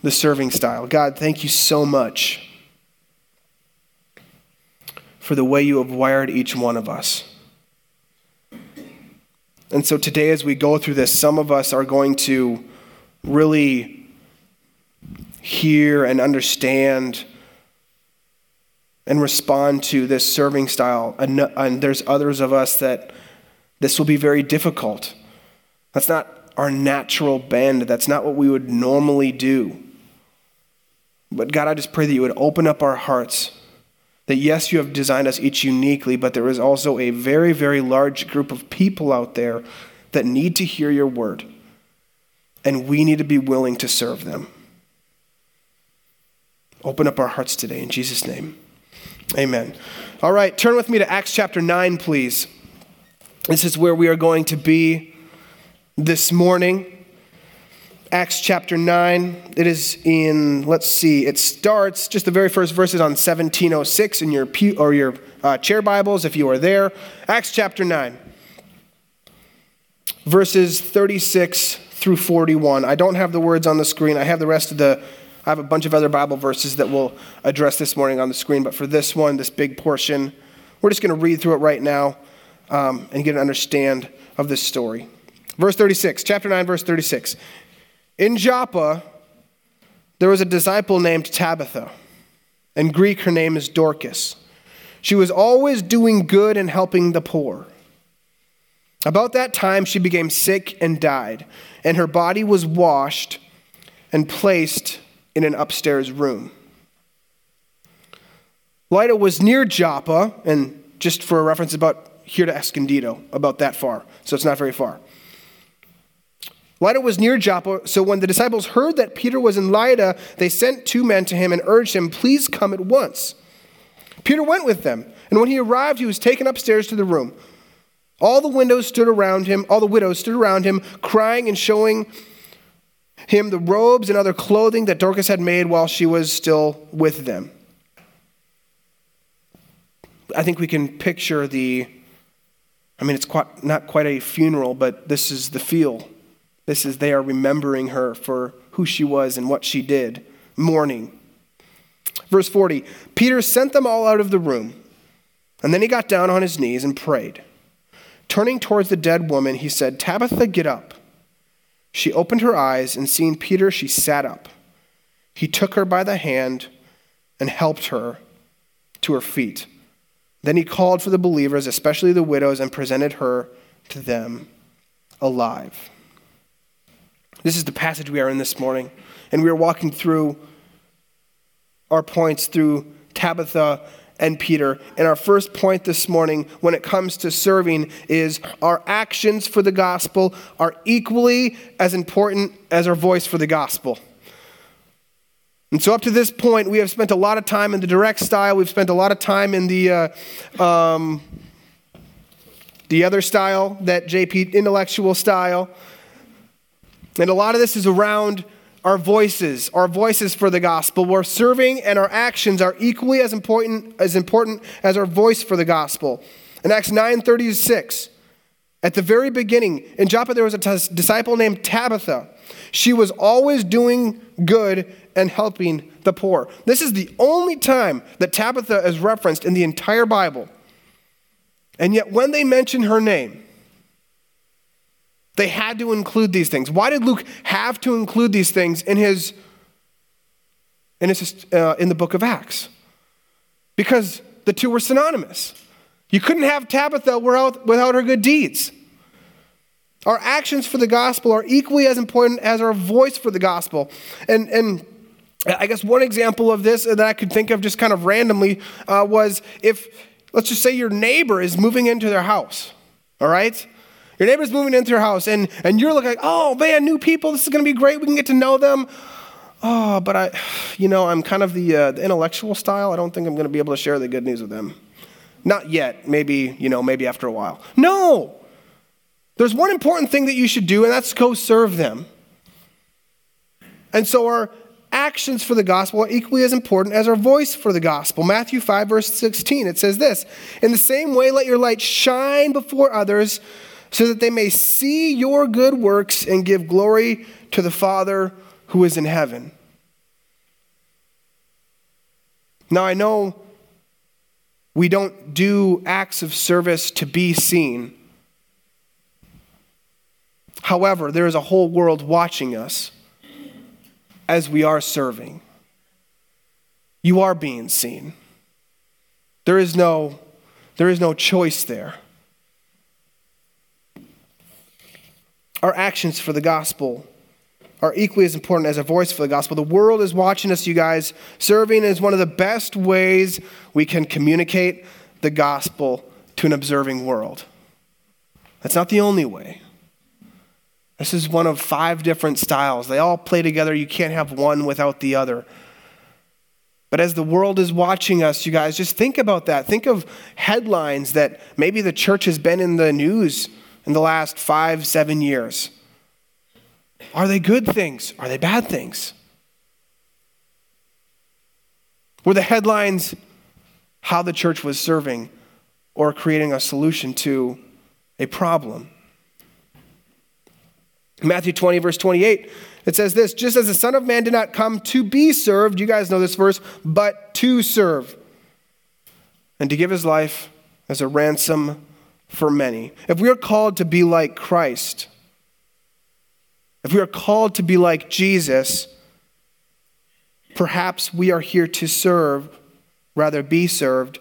the 0.03 0.11
serving 0.11 0.53
style. 0.53 0.87
God, 0.87 1.19
thank 1.19 1.43
you 1.43 1.51
so 1.51 1.85
much 1.85 2.49
for 5.19 5.35
the 5.35 5.45
way 5.45 5.61
you 5.61 5.77
have 5.77 5.91
wired 5.91 6.31
each 6.31 6.57
one 6.57 6.79
of 6.79 6.89
us. 6.89 7.25
And 9.71 9.85
so 9.85 9.99
today, 9.99 10.31
as 10.31 10.43
we 10.43 10.55
go 10.55 10.79
through 10.79 10.95
this, 10.95 11.17
some 11.17 11.39
of 11.39 11.53
us 11.53 11.75
are 11.75 11.85
going 11.85 12.15
to 12.15 12.65
really 13.23 14.09
hear 15.43 16.07
and 16.07 16.23
understand 16.23 17.23
and 19.07 19.21
respond 19.21 19.83
to 19.83 20.07
this 20.07 20.25
serving 20.25 20.69
style. 20.69 21.15
And, 21.19 21.83
there's 21.83 22.03
others 22.07 22.41
of 22.41 22.55
us 22.55 22.79
that 22.79 23.11
this 23.81 23.99
will 23.99 24.07
be 24.07 24.17
very 24.17 24.43
difficult. 24.43 25.15
That's 25.93 26.09
not 26.09 26.53
our 26.57 26.71
natural 26.71 27.39
bend, 27.39 27.83
that's 27.83 28.09
not 28.09 28.25
what 28.25 28.35
we 28.35 28.49
would 28.49 28.71
normally 28.71 29.33
do. 29.33 29.83
But 31.31 31.53
God, 31.53 31.69
I 31.69 31.75
just 31.75 31.93
pray 31.93 32.07
that 32.07 32.15
you 32.15 32.23
would 32.23 32.37
open 32.37 32.67
up 32.67 32.83
our 32.83 32.97
hearts. 32.97 33.51
That 34.27 34.37
yes, 34.37 34.73
you 34.73 34.79
have 34.79 34.93
designed 34.93 35.29
us 35.29 35.39
each 35.39 35.63
uniquely, 35.65 36.17
but 36.17 36.35
there 36.35 36.49
is 36.49 36.59
also 36.59 36.99
a 36.99 37.11
very, 37.11 37.53
very 37.53 37.81
large 37.81 38.27
group 38.27 38.51
of 38.51 38.71
people 38.71 39.13
out 39.13 39.35
there 39.35 39.63
that 40.13 40.25
need 40.25 40.57
to 40.57 40.65
hear 40.65 40.91
your 40.91 41.07
word. 41.07 41.45
And 42.65 42.89
we 42.89 43.05
need 43.05 43.19
to 43.19 43.25
be 43.25 43.39
willing 43.39 43.77
to 43.77 43.87
serve 43.87 44.25
them. 44.25 44.49
Open 46.83 47.07
up 47.07 47.21
our 47.21 47.29
hearts 47.29 47.55
today 47.55 47.83
in 47.83 47.89
Jesus' 47.89 48.27
name. 48.27 48.59
Amen. 49.37 49.75
All 50.23 50.33
right, 50.33 50.57
turn 50.57 50.77
with 50.77 50.89
me 50.89 50.99
to 50.99 51.11
Acts 51.11 51.33
chapter 51.33 51.61
9, 51.61 51.97
please. 51.99 52.47
This 53.47 53.65
is 53.65 53.79
where 53.79 53.95
we 53.95 54.09
are 54.09 54.17
going 54.17 54.45
to 54.47 54.57
be 54.57 55.15
this 55.97 56.33
morning. 56.33 57.05
Acts 58.11 58.41
chapter 58.41 58.77
9. 58.77 59.55
It 59.57 59.69
is 59.69 59.99
in, 60.03 60.67
let's 60.67 60.91
see, 60.91 61.27
it 61.27 61.39
starts, 61.39 62.09
just 62.09 62.25
the 62.25 62.33
very 62.33 62.49
first 62.49 62.75
verses 62.75 63.01
on 63.01 63.13
1706 63.13 64.21
in 64.21 64.33
your, 64.33 64.47
pew, 64.47 64.75
or 64.79 64.93
your 64.93 65.15
uh, 65.45 65.59
chair 65.59 65.81
Bibles, 65.81 66.25
if 66.25 66.35
you 66.35 66.49
are 66.51 66.59
there. 66.59 66.91
Acts 67.29 67.53
chapter 67.53 67.85
9, 67.85 68.19
verses 70.25 70.81
36 70.81 71.77
through 71.91 72.17
41. 72.17 72.85
I 72.85 72.97
don't 72.97 73.15
have 73.15 73.31
the 73.31 73.39
words 73.39 73.65
on 73.65 73.79
the 73.79 73.85
screen. 73.85 74.17
I 74.17 74.25
have 74.25 74.41
the 74.41 74.49
rest 74.49 74.73
of 74.73 74.79
the, 74.79 75.01
I 75.45 75.51
have 75.51 75.61
a 75.61 75.63
bunch 75.63 75.87
of 75.87 75.95
other 75.95 76.09
Bible 76.09 76.37
verses 76.37 76.75
that 76.77 76.89
we'll 76.89 77.13
address 77.45 77.79
this 77.79 77.97
morning 77.97 78.19
on 78.19 78.27
the 78.27 78.35
screen. 78.35 78.65
But 78.65 78.75
for 78.75 78.89
this 78.89 79.15
one, 79.15 79.37
this 79.37 79.51
big 79.51 79.77
portion, 79.77 80.33
we're 80.83 80.91
just 80.91 81.01
going 81.01 81.17
to 81.17 81.23
read 81.23 81.41
through 81.41 81.55
it 81.55 81.59
right 81.59 81.81
now 81.81 82.17
um, 82.71 83.09
and 83.13 83.25
get 83.25 83.35
an 83.35 83.41
understand 83.41 84.09
of 84.39 84.49
this 84.49 84.63
story. 84.63 85.09
Verse 85.59 85.77
36, 85.77 86.23
chapter 86.25 86.49
9, 86.49 86.67
verse 86.67 86.83
36. 86.83 87.37
In 88.19 88.37
Joppa, 88.37 89.03
there 90.19 90.29
was 90.29 90.41
a 90.41 90.47
disciple 90.47 91.01
named 91.01 91.27
Tabitha. 91.27 91.91
In 92.75 92.93
Greek, 92.93 93.21
her 93.21 93.31
name 93.31 93.57
is 93.57 93.69
Dorcas. 93.69 94.37
She 95.01 95.15
was 95.15 95.31
always 95.31 95.83
doing 95.83 96.27
good 96.27 96.57
and 96.57 96.69
helping 96.69 97.13
the 97.13 97.21
poor. 97.21 97.67
About 99.05 99.33
that 99.35 99.55
time, 99.55 99.85
she 99.85 99.99
became 99.99 100.31
sick 100.31 100.77
and 100.81 101.01
died, 101.01 101.47
and 101.85 101.97
her 101.97 102.07
body 102.07 102.43
was 102.43 102.67
washed 102.67 103.39
and 104.13 104.29
placed 104.29 104.99
in 105.35 105.45
an 105.45 105.55
upstairs 105.55 106.11
room. 106.11 106.51
Lydda 108.91 109.17
was 109.17 109.43
near 109.43 109.65
Joppa, 109.65 110.35
and 110.45 110.83
just 110.99 111.23
for 111.23 111.39
a 111.39 111.43
reference, 111.43 111.75
about 111.75 112.11
here 112.27 112.45
to 112.45 112.55
Escondido, 112.55 113.23
about 113.33 113.59
that 113.61 113.75
far, 113.75 114.05
so 114.25 114.35
it's 114.35 114.45
not 114.45 114.59
very 114.59 114.73
far. 114.73 115.01
Lydda 116.81 117.01
was 117.01 117.19
near 117.19 117.39
Joppa, 117.39 117.87
so 117.87 118.03
when 118.03 118.21
the 118.21 118.27
disciples 118.27 118.67
heard 118.67 118.97
that 118.97 119.15
Peter 119.15 119.41
was 119.41 119.57
in 119.57 119.71
Lydda, 119.71 120.19
they 120.37 120.51
sent 120.51 120.85
two 120.85 121.03
men 121.03 121.25
to 121.27 121.37
him 121.37 121.53
and 121.53 121.63
urged 121.65 121.95
him, 121.97 122.11
Please 122.11 122.49
come 122.49 122.75
at 122.75 122.81
once. 122.81 123.35
Peter 124.25 124.43
went 124.43 124.67
with 124.67 124.83
them, 124.83 125.11
and 125.31 125.41
when 125.41 125.49
he 125.49 125.59
arrived, 125.59 126.01
he 126.01 126.07
was 126.07 126.19
taken 126.19 126.47
upstairs 126.47 126.87
to 126.89 126.97
the 126.97 127.05
room. 127.05 127.33
All 128.21 128.41
the 128.41 128.49
windows 128.49 128.87
stood 128.87 129.09
around 129.09 129.47
him, 129.47 129.65
all 129.71 129.81
the 129.81 129.87
widows 129.87 130.19
stood 130.19 130.35
around 130.35 130.65
him, 130.65 130.81
crying 131.01 131.49
and 131.49 131.57
showing 131.57 132.11
him 133.29 133.51
the 133.51 133.59
robes 133.59 134.11
and 134.11 134.19
other 134.19 134.33
clothing 134.33 134.87
that 134.87 134.99
Dorcas 134.99 135.29
had 135.29 135.41
made 135.41 135.67
while 135.67 135.87
she 135.87 136.07
was 136.07 136.33
still 136.33 136.87
with 136.93 137.25
them. 137.25 137.51
I 140.35 140.43
think 140.43 140.59
we 140.59 140.67
can 140.67 140.99
picture 140.99 141.47
the, 141.47 141.87
I 142.99 143.05
mean, 143.05 143.15
it's 143.15 143.27
quite, 143.27 143.63
not 143.63 143.87
quite 143.87 144.07
a 144.07 144.21
funeral, 144.21 144.75
but 144.75 145.09
this 145.09 145.31
is 145.31 145.51
the 145.51 145.59
feel. 145.59 146.09
This 146.65 146.85
is 146.85 146.99
they 146.99 147.13
are 147.13 147.23
remembering 147.23 147.89
her 147.89 148.15
for 148.15 148.55
who 148.73 148.87
she 148.87 149.05
was 149.05 149.37
and 149.37 149.49
what 149.49 149.65
she 149.65 149.83
did, 149.83 150.25
mourning. 150.57 151.19
Verse 152.29 152.49
40 152.49 152.85
Peter 153.15 153.43
sent 153.43 153.73
them 153.73 153.87
all 153.87 154.07
out 154.07 154.21
of 154.21 154.31
the 154.31 154.39
room, 154.39 154.83
and 155.63 155.73
then 155.73 155.83
he 155.83 155.89
got 155.89 156.09
down 156.09 156.31
on 156.31 156.43
his 156.43 156.59
knees 156.59 156.85
and 156.85 156.97
prayed. 156.97 157.43
Turning 158.29 158.59
towards 158.59 158.89
the 158.89 158.97
dead 158.97 159.31
woman, 159.31 159.57
he 159.57 159.69
said, 159.69 160.01
Tabitha, 160.01 160.47
get 160.49 160.67
up. 160.67 160.95
She 161.93 162.13
opened 162.13 162.41
her 162.41 162.57
eyes, 162.57 162.97
and 162.97 163.09
seeing 163.09 163.37
Peter, 163.37 163.71
she 163.71 163.89
sat 163.89 164.25
up. 164.25 164.49
He 165.33 165.47
took 165.47 165.75
her 165.75 165.85
by 165.85 166.03
the 166.03 166.17
hand 166.17 166.67
and 167.39 167.49
helped 167.49 167.87
her 167.87 168.19
to 169.03 169.13
her 169.13 169.21
feet. 169.21 169.67
Then 170.43 170.57
he 170.57 170.65
called 170.65 171.03
for 171.03 171.11
the 171.11 171.19
believers, 171.19 171.67
especially 171.67 172.13
the 172.13 172.23
widows, 172.23 172.61
and 172.61 172.71
presented 172.71 173.15
her 173.15 173.49
to 173.89 174.01
them 174.01 174.49
alive. 175.21 175.91
This 177.43 177.57
is 177.57 177.65
the 177.65 177.73
passage 177.73 178.11
we 178.11 178.21
are 178.21 178.29
in 178.29 178.39
this 178.39 178.59
morning, 178.59 178.91
and 179.33 179.43
we 179.43 179.51
are 179.51 179.57
walking 179.57 179.91
through 179.91 180.37
our 181.91 182.03
points 182.03 182.47
through 182.47 182.93
Tabitha 183.15 183.81
and 184.19 184.39
Peter. 184.39 184.79
And 184.97 185.07
our 185.07 185.17
first 185.17 185.53
point 185.53 185.85
this 185.85 186.09
morning, 186.09 186.49
when 186.61 186.75
it 186.75 186.83
comes 186.83 187.17
to 187.19 187.31
serving, 187.31 187.91
is 188.09 188.41
our 188.63 188.83
actions 188.87 189.47
for 189.47 189.63
the 189.63 189.73
gospel 189.73 190.35
are 190.59 190.75
equally 190.85 191.57
as 191.79 191.95
important 191.95 192.53
as 192.71 192.89
our 192.89 192.95
voice 192.95 193.27
for 193.27 193.39
the 193.39 193.47
gospel. 193.47 193.99
And 195.77 195.83
so, 195.83 195.93
up 195.93 196.01
to 196.01 196.11
this 196.11 196.31
point, 196.31 196.71
we 196.71 196.79
have 196.79 196.91
spent 196.91 197.11
a 197.11 197.15
lot 197.15 197.37
of 197.37 197.45
time 197.45 197.75
in 197.75 197.81
the 197.81 197.87
direct 197.87 198.21
style. 198.21 198.57
We've 198.57 198.67
spent 198.67 198.89
a 198.89 198.95
lot 198.95 199.13
of 199.13 199.19
time 199.19 199.53
in 199.53 199.67
the 199.67 199.91
uh, 199.91 200.09
um, 200.59 201.21
the 202.89 203.05
other 203.05 203.21
style, 203.21 203.77
that 203.83 204.07
JP 204.07 204.55
intellectual 204.55 205.15
style. 205.15 205.69
And 207.21 207.29
a 207.29 207.35
lot 207.35 207.55
of 207.55 207.61
this 207.61 207.77
is 207.77 207.87
around 207.87 208.47
our 208.87 208.97
voices, 208.97 209.69
our 209.75 209.87
voices 209.87 210.35
for 210.35 210.49
the 210.49 210.61
gospel. 210.61 211.05
We're 211.05 211.23
serving 211.23 211.83
and 211.83 211.99
our 211.99 212.11
actions 212.11 212.63
are 212.63 212.75
equally 212.79 213.21
as 213.21 213.35
important 213.35 214.01
as 214.01 214.17
important 214.17 214.63
as 214.83 214.97
our 214.97 215.05
voice 215.05 215.43
for 215.43 215.59
the 215.59 215.67
gospel. 215.67 216.23
In 216.65 216.73
Acts 216.73 216.91
9:36, 216.91 218.09
at 218.83 218.95
the 218.95 219.03
very 219.03 219.29
beginning, 219.29 219.85
in 219.99 220.09
Joppa 220.09 220.33
there 220.33 220.45
was 220.45 220.55
a 220.55 220.59
t- 220.59 220.95
disciple 220.95 221.37
named 221.37 221.63
Tabitha. 221.63 222.29
She 222.71 222.95
was 222.95 223.11
always 223.11 223.63
doing 223.63 224.23
good 224.43 224.95
and 225.17 225.31
helping 225.31 225.91
the 226.05 226.13
poor. 226.13 226.49
This 226.67 226.81
is 226.81 226.93
the 226.93 227.13
only 227.19 227.57
time 227.57 228.03
that 228.19 228.33
Tabitha 228.33 228.87
is 228.87 229.01
referenced 229.01 229.45
in 229.45 229.55
the 229.55 229.65
entire 229.65 230.07
Bible. 230.07 230.49
And 231.79 231.95
yet 231.95 232.13
when 232.13 232.31
they 232.31 232.45
mention 232.45 232.83
her 232.83 233.01
name, 233.01 233.43
they 235.37 235.49
had 235.49 235.79
to 235.81 235.93
include 235.93 236.33
these 236.33 236.49
things. 236.49 236.71
Why 236.71 236.91
did 236.91 237.05
Luke 237.05 237.25
have 237.45 237.81
to 237.81 237.97
include 237.97 238.33
these 238.33 238.51
things 238.51 238.83
in 238.83 238.97
his 238.97 239.35
in, 240.99 241.11
his, 241.11 241.45
uh, 241.53 241.75
in 241.79 241.91
the 241.91 241.95
book 241.95 242.15
of 242.15 242.23
Acts? 242.23 242.71
Because 243.77 244.23
the 244.47 244.55
two 244.55 244.71
were 244.71 244.81
synonymous. 244.81 245.55
You 246.11 246.21
couldn't 246.21 246.45
have 246.45 246.69
Tabitha 246.69 247.19
without, 247.19 247.67
without 247.67 247.95
her 247.95 248.03
good 248.03 248.23
deeds. 248.23 248.73
Our 250.07 250.19
actions 250.19 250.67
for 250.67 250.79
the 250.79 250.87
gospel 250.87 251.33
are 251.33 251.45
equally 251.45 251.87
as 251.87 251.99
important 251.99 252.41
as 252.41 252.61
our 252.61 252.73
voice 252.73 253.19
for 253.19 253.31
the 253.31 253.41
gospel. 253.41 253.91
And, 254.29 254.49
and 254.49 254.87
I 255.47 255.67
guess 255.67 255.85
one 255.85 256.03
example 256.03 256.51
of 256.51 256.63
this 256.63 256.85
that 256.85 257.01
I 257.01 257.13
could 257.13 257.33
think 257.33 257.51
of 257.51 257.61
just 257.61 257.79
kind 257.79 257.93
of 257.93 258.05
randomly 258.05 258.61
uh, 258.89 259.07
was 259.09 259.43
if, 259.63 259.87
let's 260.33 260.49
just 260.49 260.63
say, 260.63 260.73
your 260.73 260.91
neighbor 260.91 261.41
is 261.41 261.57
moving 261.57 261.87
into 261.87 262.09
their 262.09 262.23
house, 262.23 262.73
all 263.21 263.29
right? 263.29 263.67
Your 264.19 264.29
neighbor's 264.29 264.51
moving 264.51 264.75
into 264.75 264.91
your 264.91 265.01
house, 265.01 265.29
and, 265.29 265.49
and 265.63 265.81
you're 265.81 265.93
looking 265.93 266.11
like, 266.11 266.21
oh 266.23 266.55
man, 266.55 266.85
new 266.85 266.99
people, 266.99 267.33
this 267.33 267.43
is 267.43 267.49
going 267.49 267.65
to 267.65 267.71
be 267.71 267.79
great. 267.79 268.01
We 268.01 268.07
can 268.07 268.17
get 268.17 268.27
to 268.27 268.35
know 268.35 268.59
them. 268.59 268.89
Oh, 269.63 270.01
but 270.01 270.17
I, 270.17 270.31
you 270.77 270.89
know, 270.89 271.09
I'm 271.09 271.23
kind 271.23 271.43
of 271.43 271.53
the, 271.53 271.77
uh, 271.77 271.93
the 271.93 272.03
intellectual 272.03 272.55
style. 272.55 272.93
I 272.93 272.97
don't 272.97 273.13
think 273.13 273.27
I'm 273.27 273.35
going 273.35 273.47
to 273.47 273.51
be 273.51 273.59
able 273.59 273.73
to 273.73 273.77
share 273.77 273.99
the 273.99 274.09
good 274.09 274.25
news 274.25 274.41
with 274.41 274.51
them. 274.51 274.75
Not 275.45 275.71
yet. 275.71 276.09
Maybe, 276.09 276.57
you 276.59 276.69
know, 276.69 276.83
maybe 276.83 277.07
after 277.07 277.27
a 277.27 277.33
while. 277.33 277.61
No. 277.77 278.35
There's 279.37 279.55
one 279.55 279.71
important 279.71 280.11
thing 280.11 280.27
that 280.27 280.35
you 280.35 280.49
should 280.49 280.67
do, 280.67 280.85
and 280.85 280.93
that's 280.93 281.15
go 281.15 281.35
serve 281.35 281.77
them. 281.77 282.07
And 283.93 284.07
so 284.07 284.27
our 284.27 284.51
actions 284.93 285.43
for 285.43 285.55
the 285.55 285.63
gospel 285.63 286.05
are 286.05 286.09
equally 286.09 286.43
as 286.43 286.53
important 286.53 286.95
as 286.95 287.09
our 287.09 287.17
voice 287.17 287.55
for 287.55 287.73
the 287.73 287.81
gospel. 287.81 288.25
Matthew 288.25 288.61
5, 288.61 288.89
verse 288.89 289.13
16, 289.13 289.67
it 289.67 289.79
says 289.79 289.99
this 289.99 290.25
In 290.63 290.73
the 290.73 290.79
same 290.79 291.15
way, 291.15 291.31
let 291.31 291.47
your 291.47 291.59
light 291.59 291.81
shine 291.81 292.53
before 292.53 292.93
others 292.93 293.41
so 293.91 294.09
that 294.09 294.21
they 294.21 294.31
may 294.31 294.49
see 294.49 295.15
your 295.15 295.47
good 295.47 295.75
works 295.75 296.27
and 296.27 296.45
give 296.45 296.69
glory 296.69 297.27
to 297.53 297.63
the 297.63 297.71
Father 297.71 298.33
who 298.69 298.85
is 298.85 298.97
in 298.97 299.05
heaven. 299.05 299.53
Now, 302.71 302.85
I 302.85 302.95
know 302.95 303.37
we 304.75 304.89
don't 304.89 305.33
do 305.33 305.83
acts 305.87 306.23
of 306.23 306.35
service 306.35 306.91
to 306.93 307.07
be 307.07 307.33
seen. 307.33 307.97
However, 310.63 311.13
there 311.13 311.27
is 311.27 311.35
a 311.35 311.41
whole 311.41 311.71
world 311.71 312.03
watching 312.03 312.57
us 312.57 312.91
as 314.29 314.49
we 314.49 314.63
are 314.63 314.81
serving. 314.81 315.41
You 317.03 317.21
are 317.21 317.35
being 317.35 317.69
seen. 317.69 318.15
There 319.45 319.59
is 319.59 319.77
no, 319.77 320.19
there 320.77 320.89
is 320.89 321.01
no 321.01 321.15
choice 321.15 321.63
there. 321.65 321.95
our 325.67 325.75
actions 325.75 326.21
for 326.21 326.33
the 326.33 326.41
gospel 326.41 327.05
are 327.83 327.93
equally 327.97 328.25
as 328.25 328.37
important 328.37 328.69
as 328.69 328.79
a 328.79 328.83
voice 328.83 329.13
for 329.13 329.23
the 329.23 329.29
gospel. 329.29 329.55
The 329.55 329.63
world 329.63 330.01
is 330.01 330.15
watching 330.15 330.51
us, 330.51 330.67
you 330.67 330.75
guys. 330.75 331.13
Serving 331.39 331.83
is 331.83 332.01
one 332.01 332.13
of 332.13 332.19
the 332.19 332.27
best 332.27 332.77
ways 332.77 333.41
we 333.75 333.85
can 333.85 334.05
communicate 334.05 334.85
the 335.23 335.31
gospel 335.31 336.05
to 336.37 336.47
an 336.47 336.53
observing 336.53 337.05
world. 337.05 337.45
That's 338.63 338.77
not 338.77 338.89
the 338.89 339.01
only 339.01 339.25
way. 339.25 339.61
This 340.99 341.13
is 341.13 341.29
one 341.29 341.47
of 341.47 341.61
five 341.61 342.03
different 342.03 342.39
styles. 342.39 342.89
They 342.89 342.99
all 342.99 343.19
play 343.19 343.43
together. 343.43 343.75
You 343.75 343.87
can't 343.87 344.15
have 344.15 344.33
one 344.33 344.65
without 344.65 345.01
the 345.01 345.15
other. 345.15 345.45
But 346.91 347.01
as 347.01 347.15
the 347.15 347.23
world 347.23 347.59
is 347.59 347.73
watching 347.73 348.23
us, 348.23 348.47
you 348.47 348.53
guys, 348.53 348.77
just 348.77 348.97
think 348.97 349.19
about 349.19 349.47
that. 349.47 349.67
Think 349.67 349.87
of 349.87 350.07
headlines 350.37 351.13
that 351.13 351.41
maybe 351.57 351.81
the 351.81 351.93
church 351.93 352.25
has 352.25 352.39
been 352.39 352.61
in 352.61 352.77
the 352.77 352.93
news 352.93 353.49
in 353.85 353.93
the 353.93 354.01
last 354.01 354.39
five, 354.39 354.87
seven 354.87 355.21
years? 355.21 355.71
Are 357.15 357.29
they 357.29 357.39
good 357.39 357.67
things? 357.67 358.15
Are 358.19 358.29
they 358.29 358.39
bad 358.39 358.67
things? 358.67 359.13
Were 362.25 362.35
the 362.35 362.43
headlines 362.43 363.15
how 364.01 364.23
the 364.23 364.33
church 364.33 364.65
was 364.65 364.81
serving 364.81 365.31
or 365.95 366.13
creating 366.13 366.53
a 366.53 366.61
solution 366.61 367.15
to 367.15 367.59
a 368.19 368.27
problem? 368.27 368.91
Matthew 371.23 371.53
20, 371.53 371.79
verse 371.79 371.97
28, 371.97 372.51
it 372.85 372.95
says 372.95 373.15
this 373.15 373.33
just 373.33 373.57
as 373.57 373.67
the 373.67 373.75
Son 373.75 373.95
of 373.95 374.05
Man 374.05 374.23
did 374.23 374.33
not 374.33 374.53
come 374.53 374.81
to 374.81 375.03
be 375.03 375.33
served, 375.33 375.81
you 375.81 375.87
guys 375.87 376.11
know 376.11 376.21
this 376.21 376.35
verse, 376.35 376.61
but 376.85 377.35
to 377.35 377.63
serve, 377.63 378.17
and 379.59 379.71
to 379.71 379.77
give 379.77 379.91
his 379.91 380.05
life 380.05 380.51
as 380.89 381.01
a 381.01 381.09
ransom 381.09 381.85
for 382.29 382.51
many. 382.51 382.93
If 383.09 383.21
we 383.21 383.29
are 383.31 383.37
called 383.37 383.77
to 383.79 383.85
be 383.85 384.03
like 384.03 384.37
Christ, 384.37 385.09
if 386.85 386.93
we 386.93 387.01
are 387.01 387.07
called 387.07 387.55
to 387.57 387.63
be 387.63 387.77
like 387.77 388.11
Jesus, 388.11 388.87
perhaps 390.55 391.13
we 391.13 391.31
are 391.31 391.41
here 391.41 391.67
to 391.67 391.87
serve, 391.87 392.59
rather 393.15 393.43
be 393.43 393.67
served, 393.67 394.19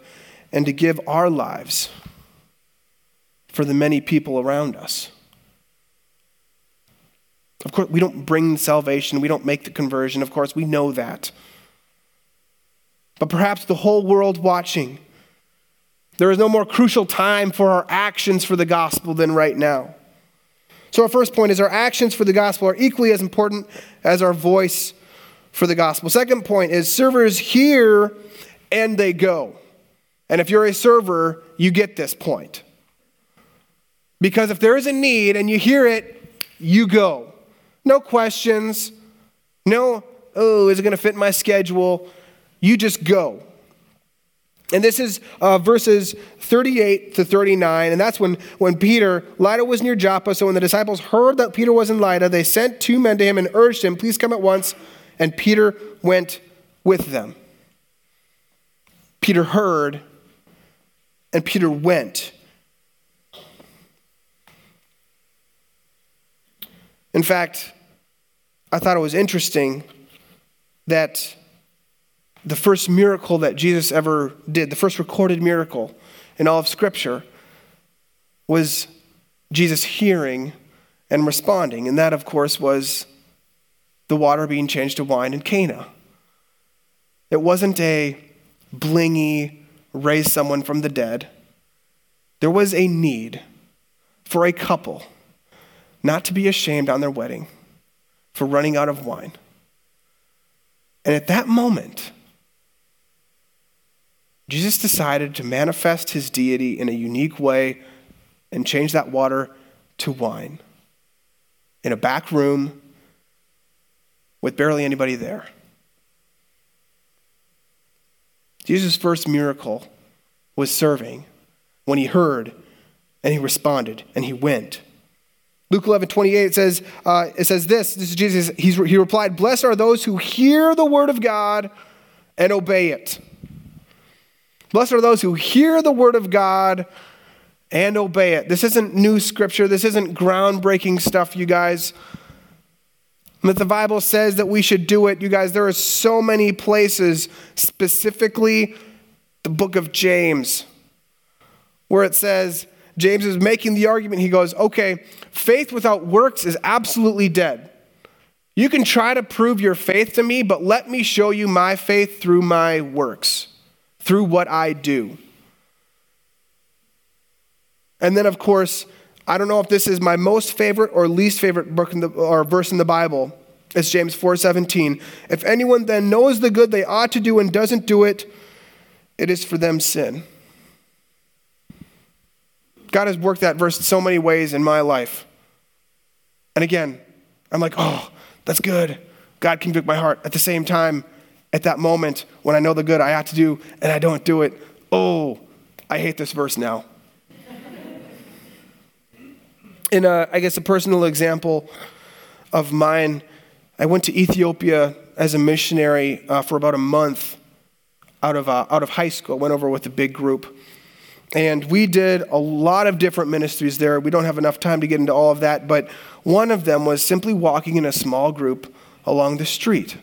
and 0.52 0.66
to 0.66 0.74
give 0.74 1.00
our 1.06 1.30
lives 1.30 1.90
for 3.50 3.66
the 3.66 3.74
many 3.74 4.02
people 4.02 4.40
around 4.40 4.75
us. 4.75 5.12
Of 7.65 7.72
course, 7.72 7.89
we 7.89 8.00
don't 8.00 8.25
bring 8.25 8.57
salvation, 8.57 9.19
we 9.19 9.27
don't 9.27 9.43
make 9.43 9.63
the 9.63 9.72
conversion. 9.72 10.22
Of 10.22 10.31
course, 10.31 10.55
we 10.55 10.65
know 10.65 10.91
that. 10.91 11.31
But 13.19 13.29
perhaps 13.29 13.65
the 13.65 13.75
whole 13.75 14.05
world 14.05 14.38
watching, 14.38 15.00
there 16.17 16.31
is 16.31 16.38
no 16.38 16.48
more 16.48 16.65
crucial 16.65 17.05
time 17.05 17.51
for 17.51 17.72
our 17.72 17.86
actions 17.89 18.45
for 18.45 18.55
the 18.55 18.65
gospel 18.65 19.13
than 19.13 19.34
right 19.34 19.57
now. 19.57 19.95
So, 20.91 21.03
our 21.03 21.10
first 21.10 21.34
point 21.34 21.51
is 21.51 21.60
our 21.60 21.69
actions 21.69 22.13
for 22.13 22.24
the 22.24 22.31
gospel 22.31 22.69
are 22.69 22.75
equally 22.75 23.12
as 23.12 23.22
important 23.22 23.67
as 24.03 24.22
our 24.22 24.34
voice 24.34 24.93
for 25.51 25.67
the 25.67 25.75
gospel. 25.75 26.10
Second 26.10 26.45
point 26.45 26.72
is 26.72 26.93
servers 26.93 27.38
hear 27.38 28.13
and 28.72 28.98
they 28.98 29.12
go. 29.12 29.57
And 30.29 30.39
if 30.39 30.50
you're 30.50 30.65
a 30.65 30.74
server, 30.74 31.43
you 31.57 31.72
get 31.72 31.95
this 31.95 32.13
point. 32.13 32.63
Because 34.22 34.50
if 34.50 34.60
there 34.60 34.77
is 34.77 34.88
a 34.88 34.93
need 34.93 35.36
and 35.36 35.50
you 35.50 35.57
hear 35.60 35.86
it, 35.86 36.22
you 36.60 36.88
go. 36.88 37.35
No 37.86 38.00
questions. 38.00 38.92
No, 39.65 40.04
oh, 40.36 40.68
is 40.70 40.80
it 40.80 40.82
going 40.82 40.92
to 40.92 40.98
fit 40.98 41.15
my 41.15 41.32
schedule? 41.32 42.10
You 42.60 42.77
just 42.77 43.04
go. 43.04 43.44
And 44.74 44.84
this 44.84 45.00
is 45.00 45.22
uh, 45.42 45.60
verses 45.60 46.15
38 46.39 47.13
to 47.15 47.25
39. 47.25 47.92
And 47.92 48.01
that's 48.01 48.20
when, 48.20 48.38
when 48.58 48.77
Peter, 48.77 49.24
Lydda 49.38 49.63
was 49.63 49.84
near 49.84 49.96
Joppa. 49.96 50.34
So 50.34 50.48
when 50.48 50.56
the 50.56 50.62
disciples 50.62 51.00
heard 51.00 51.38
that 51.38 51.54
Peter 51.54 51.72
was 51.72 51.92
in 51.92 52.00
Lydda, 52.00 52.30
they 52.30 52.44
sent 52.44 52.82
two 52.82 53.00
men 53.00 53.18
to 53.20 53.24
him 53.24 53.38
and 53.38 53.48
urged 53.54 53.84
him, 53.84 53.96
Please 53.96 54.18
come 54.18 54.34
at 54.34 54.42
once. 54.42 54.74
And 55.20 55.38
Peter 55.38 55.75
went 56.01 56.42
with 56.84 57.12
them. 57.12 57.36
Peter 59.22 59.44
heard, 59.44 60.01
and 61.32 61.46
Peter 61.46 61.70
went. 61.70 62.32
In 67.13 67.24
fact, 67.24 67.74
I 68.75 68.79
thought 68.79 68.98
it 68.98 69.00
was 69.00 69.13
interesting 69.13 69.86
that 70.86 71.34
the 72.44 72.58
first 72.58 72.89
miracle 72.89 73.38
that 73.38 73.55
Jesus 73.55 73.89
ever 73.89 74.34
did, 74.51 74.70
the 74.70 74.75
first 74.75 75.00
recorded 75.00 75.41
miracle 75.41 75.96
in 76.38 76.46
all 76.46 76.60
of 76.60 76.67
Scripture, 76.67 77.24
was 78.50 78.89
Jesus 79.50 79.86
hearing 79.86 80.51
and 81.10 81.25
responding. 81.25 81.88
And 81.88 81.98
that, 81.98 82.12
of 82.12 82.25
course, 82.25 82.60
was 82.60 83.05
the 84.10 84.17
water 84.17 84.46
being 84.46 84.67
changed 84.67 84.98
to 84.98 85.05
wine 85.05 85.34
in 85.34 85.39
Cana. 85.39 85.88
It 87.32 87.41
wasn't 87.41 87.79
a 87.79 88.22
blingy 88.75 89.60
raise 89.94 90.34
someone 90.34 90.63
from 90.63 90.82
the 90.82 90.89
dead. 90.89 91.29
There 92.41 92.51
was 92.51 92.74
a 92.74 92.89
need 92.89 93.41
for 94.25 94.46
a 94.46 94.51
couple 94.51 95.03
not 96.03 96.25
to 96.25 96.34
be 96.34 96.50
ashamed 96.50 96.89
on 96.89 97.00
their 97.00 97.10
wedding 97.10 97.48
for 98.36 98.46
running 98.46 98.75
out 98.75 98.89
of 98.89 99.06
wine. 99.06 99.32
And 101.06 101.15
at 101.15 101.27
that 101.27 101.48
moment, 101.48 102.12
Jesus 104.50 104.77
decided 104.77 105.33
to 105.36 105.44
manifest 105.44 106.09
his 106.09 106.29
deity 106.29 106.77
in 106.77 106.90
a 106.90 106.92
unique 106.92 107.40
way 107.40 107.81
and 108.51 108.68
change 108.68 108.92
that 108.92 109.09
water 109.09 109.50
to 110.00 110.12
wine 110.12 110.59
in 111.81 111.94
a 111.94 111.98
back 111.98 112.29
room 112.29 112.81
with 114.42 114.57
barely 114.57 114.83
anybody 114.83 115.16
there. 115.16 115.48
Jesus' 118.66 118.98
first 118.98 119.29
miracle 119.29 119.88
was 120.57 120.75
serving 120.75 121.24
when 121.86 121.98
he 121.98 122.07
heard 122.07 122.53
and 123.24 123.31
he 123.31 123.40
responded 123.40 124.03
and 124.14 124.25
he 124.25 124.33
went. 124.33 124.81
Luke 125.75 125.88
11, 125.88 126.07
28 126.07 126.55
says, 126.55 126.81
uh, 127.05 127.31
it 127.35 127.44
says 127.44 127.68
this, 127.68 127.96
this 127.96 128.11
is 128.11 128.16
Jesus, 128.16 128.50
he's, 128.57 128.77
he 128.77 128.98
replied, 128.98 129.35
Blessed 129.35 129.66
are 129.66 129.75
those 129.75 130.05
who 130.05 130.16
hear 130.16 130.74
the 130.74 130.85
word 130.85 131.09
of 131.09 131.20
God 131.20 131.70
and 132.38 132.53
obey 132.53 132.92
it. 132.92 133.20
Blessed 134.72 134.94
are 134.94 135.01
those 135.01 135.22
who 135.22 135.33
hear 135.33 135.81
the 135.81 135.92
word 135.92 136.16
of 136.16 136.29
God 136.29 136.85
and 137.74 137.98
obey 137.98 138.35
it. 138.35 138.48
This 138.48 138.64
isn't 138.64 138.96
new 138.96 139.20
scripture. 139.20 139.68
This 139.68 139.83
isn't 139.83 140.14
groundbreaking 140.14 141.01
stuff, 141.01 141.35
you 141.35 141.46
guys. 141.46 141.92
That 143.44 143.57
the 143.57 143.66
Bible 143.66 144.00
says 144.00 144.38
that 144.38 144.48
we 144.48 144.61
should 144.61 144.88
do 144.88 145.07
it. 145.07 145.22
You 145.22 145.27
guys, 145.27 145.51
there 145.51 145.68
are 145.68 145.74
so 145.74 146.22
many 146.22 146.53
places, 146.53 147.27
specifically 147.55 148.75
the 149.44 149.50
book 149.50 149.75
of 149.75 149.92
James, 149.92 150.64
where 151.90 152.05
it 152.05 152.16
says, 152.16 152.66
James 152.98 153.25
is 153.25 153.38
making 153.38 153.75
the 153.75 153.88
argument. 153.88 154.22
He 154.22 154.29
goes, 154.29 154.53
okay, 154.53 155.03
faith 155.31 155.72
without 155.72 156.05
works 156.05 156.46
is 156.46 156.58
absolutely 156.64 157.29
dead. 157.29 157.72
You 158.55 158.70
can 158.70 158.86
try 158.86 159.14
to 159.14 159.22
prove 159.22 159.60
your 159.60 159.75
faith 159.75 160.14
to 160.14 160.24
me, 160.24 160.42
but 160.42 160.64
let 160.64 160.90
me 160.90 161.03
show 161.03 161.31
you 161.31 161.48
my 161.48 161.75
faith 161.75 162.22
through 162.22 162.42
my 162.42 162.81
works, 162.81 163.48
through 164.00 164.24
what 164.25 164.48
I 164.48 164.72
do. 164.72 165.18
And 168.00 168.16
then, 168.16 168.25
of 168.25 168.40
course, 168.40 168.86
I 169.27 169.38
don't 169.38 169.48
know 169.48 169.60
if 169.60 169.68
this 169.68 169.88
is 169.88 170.00
my 170.00 170.16
most 170.16 170.53
favorite 170.53 170.92
or 170.94 171.08
least 171.08 171.40
favorite 171.40 171.75
book 171.75 171.92
the, 171.92 172.08
or 172.08 172.44
verse 172.44 172.72
in 172.72 172.77
the 172.77 172.86
Bible. 172.86 173.36
It's 173.75 173.90
James 173.90 174.16
4:17. 174.16 175.01
If 175.29 175.44
anyone 175.44 175.86
then 175.86 176.10
knows 176.10 176.40
the 176.40 176.51
good 176.51 176.72
they 176.72 176.86
ought 176.86 177.12
to 177.14 177.20
do 177.20 177.40
and 177.40 177.51
doesn't 177.51 177.86
do 177.86 178.03
it, 178.03 178.31
it 179.18 179.29
is 179.29 179.44
for 179.44 179.58
them 179.58 179.79
sin. 179.79 180.24
God 182.96 183.08
has 183.08 183.18
worked 183.18 183.42
that 183.42 183.58
verse 183.58 183.75
in 183.75 183.84
so 183.84 184.00
many 184.00 184.18
ways 184.20 184.53
in 184.53 184.64
my 184.64 184.79
life. 184.79 185.27
And 186.55 186.64
again, 186.64 187.01
I'm 187.51 187.60
like, 187.60 187.74
oh, 187.77 188.10
that's 188.46 188.62
good. 188.62 188.98
God 189.42 189.60
convict 189.60 189.86
my 189.86 189.98
heart. 189.98 190.22
At 190.24 190.31
the 190.31 190.40
same 190.40 190.64
time, 190.64 191.03
at 191.51 191.64
that 191.64 191.77
moment 191.77 192.24
when 192.44 192.55
I 192.55 192.60
know 192.60 192.74
the 192.74 192.84
good 192.84 193.01
I 193.01 193.16
ought 193.16 193.25
to 193.25 193.36
do 193.36 193.60
and 193.81 193.92
I 193.92 194.00
don't 194.00 194.24
do 194.24 194.44
it, 194.44 194.53
oh, 194.94 195.42
I 195.90 195.98
hate 195.98 196.16
this 196.16 196.31
verse 196.31 196.58
now. 196.58 196.86
in 199.92 200.05
a, 200.05 200.29
I 200.31 200.40
guess 200.40 200.55
a 200.55 200.62
personal 200.62 201.03
example 201.03 201.70
of 202.53 202.72
mine, 202.72 203.24
I 203.77 203.88
went 203.88 204.05
to 204.05 204.18
Ethiopia 204.18 204.96
as 205.18 205.34
a 205.34 205.38
missionary 205.38 206.25
uh, 206.29 206.42
for 206.42 206.55
about 206.55 206.75
a 206.75 206.77
month 206.77 207.36
out 208.24 208.38
of, 208.38 208.48
uh, 208.48 208.68
out 208.70 208.84
of 208.84 208.92
high 208.92 209.10
school. 209.10 209.38
Went 209.38 209.53
over 209.53 209.70
with 209.70 209.86
a 209.86 209.90
big 209.90 210.14
group. 210.14 210.54
And 211.33 211.66
we 211.66 211.88
did 211.88 212.22
a 212.29 212.38
lot 212.38 212.88
of 212.88 212.98
different 212.98 213.29
ministries 213.29 213.77
there. 213.77 214.00
We 214.00 214.11
don't 214.11 214.25
have 214.25 214.38
enough 214.38 214.59
time 214.59 214.81
to 214.81 214.88
get 214.88 215.00
into 215.00 215.14
all 215.14 215.31
of 215.31 215.40
that, 215.42 215.68
but 215.68 215.90
one 216.24 216.51
of 216.51 216.66
them 216.66 216.85
was 216.85 217.03
simply 217.03 217.33
walking 217.33 217.75
in 217.75 217.85
a 217.85 217.92
small 217.92 218.31
group 218.31 218.74
along 219.05 219.38
the 219.38 219.46
street. 219.46 219.98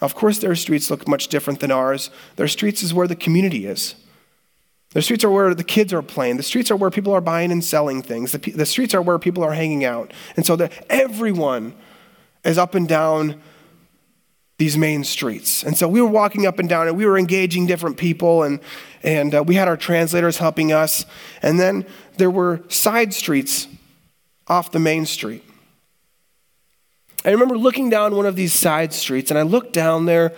Of 0.00 0.14
course, 0.14 0.38
their 0.38 0.54
streets 0.54 0.90
look 0.90 1.06
much 1.06 1.28
different 1.28 1.60
than 1.60 1.70
ours. 1.70 2.10
Their 2.36 2.48
streets 2.48 2.82
is 2.82 2.94
where 2.94 3.06
the 3.06 3.16
community 3.16 3.66
is. 3.66 3.94
The 4.92 5.02
streets 5.02 5.22
are 5.22 5.30
where 5.30 5.54
the 5.54 5.62
kids 5.62 5.92
are 5.92 6.02
playing. 6.02 6.36
The 6.36 6.42
streets 6.42 6.70
are 6.70 6.76
where 6.76 6.90
people 6.90 7.12
are 7.12 7.20
buying 7.20 7.52
and 7.52 7.62
selling 7.62 8.02
things. 8.02 8.32
The, 8.32 8.38
the 8.38 8.66
streets 8.66 8.94
are 8.94 9.02
where 9.02 9.18
people 9.18 9.44
are 9.44 9.52
hanging 9.52 9.84
out. 9.84 10.12
And 10.36 10.44
so 10.44 10.56
that 10.56 10.86
everyone 10.88 11.74
is 12.44 12.58
up 12.58 12.74
and 12.74 12.88
down 12.88 13.40
these 14.60 14.76
main 14.76 15.02
streets. 15.02 15.64
And 15.64 15.74
so 15.74 15.88
we 15.88 16.02
were 16.02 16.06
walking 16.06 16.44
up 16.44 16.58
and 16.58 16.68
down 16.68 16.86
and 16.86 16.94
we 16.94 17.06
were 17.06 17.16
engaging 17.16 17.64
different 17.66 17.96
people 17.96 18.42
and, 18.42 18.60
and 19.02 19.34
uh, 19.34 19.42
we 19.42 19.54
had 19.54 19.68
our 19.68 19.76
translators 19.78 20.36
helping 20.36 20.70
us. 20.70 21.06
And 21.40 21.58
then 21.58 21.86
there 22.18 22.30
were 22.30 22.60
side 22.68 23.14
streets 23.14 23.68
off 24.48 24.70
the 24.70 24.78
main 24.78 25.06
street. 25.06 25.42
I 27.24 27.30
remember 27.30 27.56
looking 27.56 27.88
down 27.88 28.14
one 28.14 28.26
of 28.26 28.36
these 28.36 28.52
side 28.52 28.92
streets 28.92 29.30
and 29.30 29.38
I 29.38 29.44
looked 29.44 29.72
down 29.72 30.04
there 30.04 30.34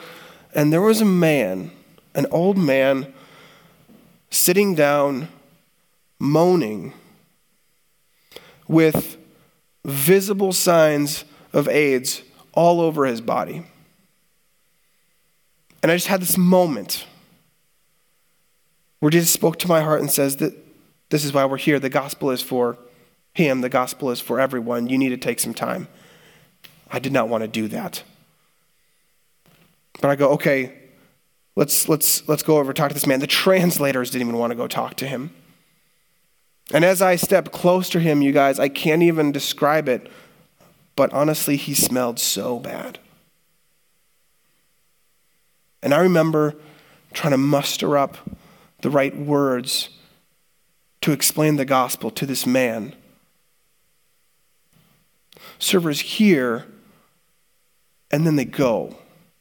and 0.54 0.72
there 0.72 0.80
was 0.80 1.00
a 1.00 1.04
man, 1.04 1.72
an 2.14 2.26
old 2.30 2.56
man, 2.56 3.12
sitting 4.30 4.76
down, 4.76 5.30
moaning 6.20 6.92
with 8.68 9.16
visible 9.84 10.52
signs 10.52 11.24
of 11.52 11.66
AIDS 11.66 12.22
all 12.52 12.80
over 12.80 13.04
his 13.04 13.20
body. 13.20 13.64
And 15.82 15.90
I 15.90 15.96
just 15.96 16.06
had 16.06 16.22
this 16.22 16.38
moment 16.38 17.06
where 19.00 19.10
Jesus 19.10 19.30
spoke 19.30 19.58
to 19.58 19.68
my 19.68 19.80
heart 19.80 20.00
and 20.00 20.10
says 20.10 20.36
that 20.36 20.54
this 21.10 21.24
is 21.24 21.32
why 21.32 21.44
we're 21.44 21.56
here. 21.56 21.80
The 21.80 21.90
gospel 21.90 22.30
is 22.30 22.40
for 22.40 22.78
him, 23.34 23.60
the 23.60 23.68
gospel 23.68 24.10
is 24.10 24.20
for 24.20 24.38
everyone. 24.38 24.88
You 24.88 24.98
need 24.98 25.08
to 25.08 25.16
take 25.16 25.40
some 25.40 25.54
time. 25.54 25.88
I 26.90 26.98
did 26.98 27.12
not 27.12 27.28
want 27.28 27.42
to 27.42 27.48
do 27.48 27.66
that. 27.68 28.02
But 30.00 30.10
I 30.10 30.16
go, 30.16 30.30
okay, 30.30 30.72
let's, 31.56 31.88
let's, 31.88 32.28
let's 32.28 32.42
go 32.42 32.58
over 32.58 32.72
talk 32.72 32.88
to 32.88 32.94
this 32.94 33.06
man. 33.06 33.20
The 33.20 33.26
translators 33.26 34.10
didn't 34.10 34.28
even 34.28 34.38
want 34.38 34.50
to 34.50 34.56
go 34.56 34.68
talk 34.68 34.94
to 34.96 35.06
him. 35.06 35.34
And 36.72 36.84
as 36.84 37.02
I 37.02 37.16
step 37.16 37.50
close 37.52 37.88
to 37.90 38.00
him, 38.00 38.22
you 38.22 38.32
guys, 38.32 38.58
I 38.58 38.68
can't 38.68 39.02
even 39.02 39.32
describe 39.32 39.88
it, 39.88 40.10
but 40.96 41.12
honestly, 41.12 41.56
he 41.56 41.74
smelled 41.74 42.18
so 42.18 42.58
bad. 42.58 42.98
And 45.82 45.92
I 45.92 46.00
remember 46.00 46.54
trying 47.12 47.32
to 47.32 47.38
muster 47.38 47.96
up 47.98 48.16
the 48.80 48.90
right 48.90 49.16
words 49.16 49.88
to 51.00 51.12
explain 51.12 51.56
the 51.56 51.64
gospel 51.64 52.10
to 52.12 52.26
this 52.26 52.46
man. 52.46 52.94
Servers 55.58 56.00
hear 56.00 56.66
and 58.10 58.26
then 58.26 58.36
they 58.36 58.44
go. 58.44 58.96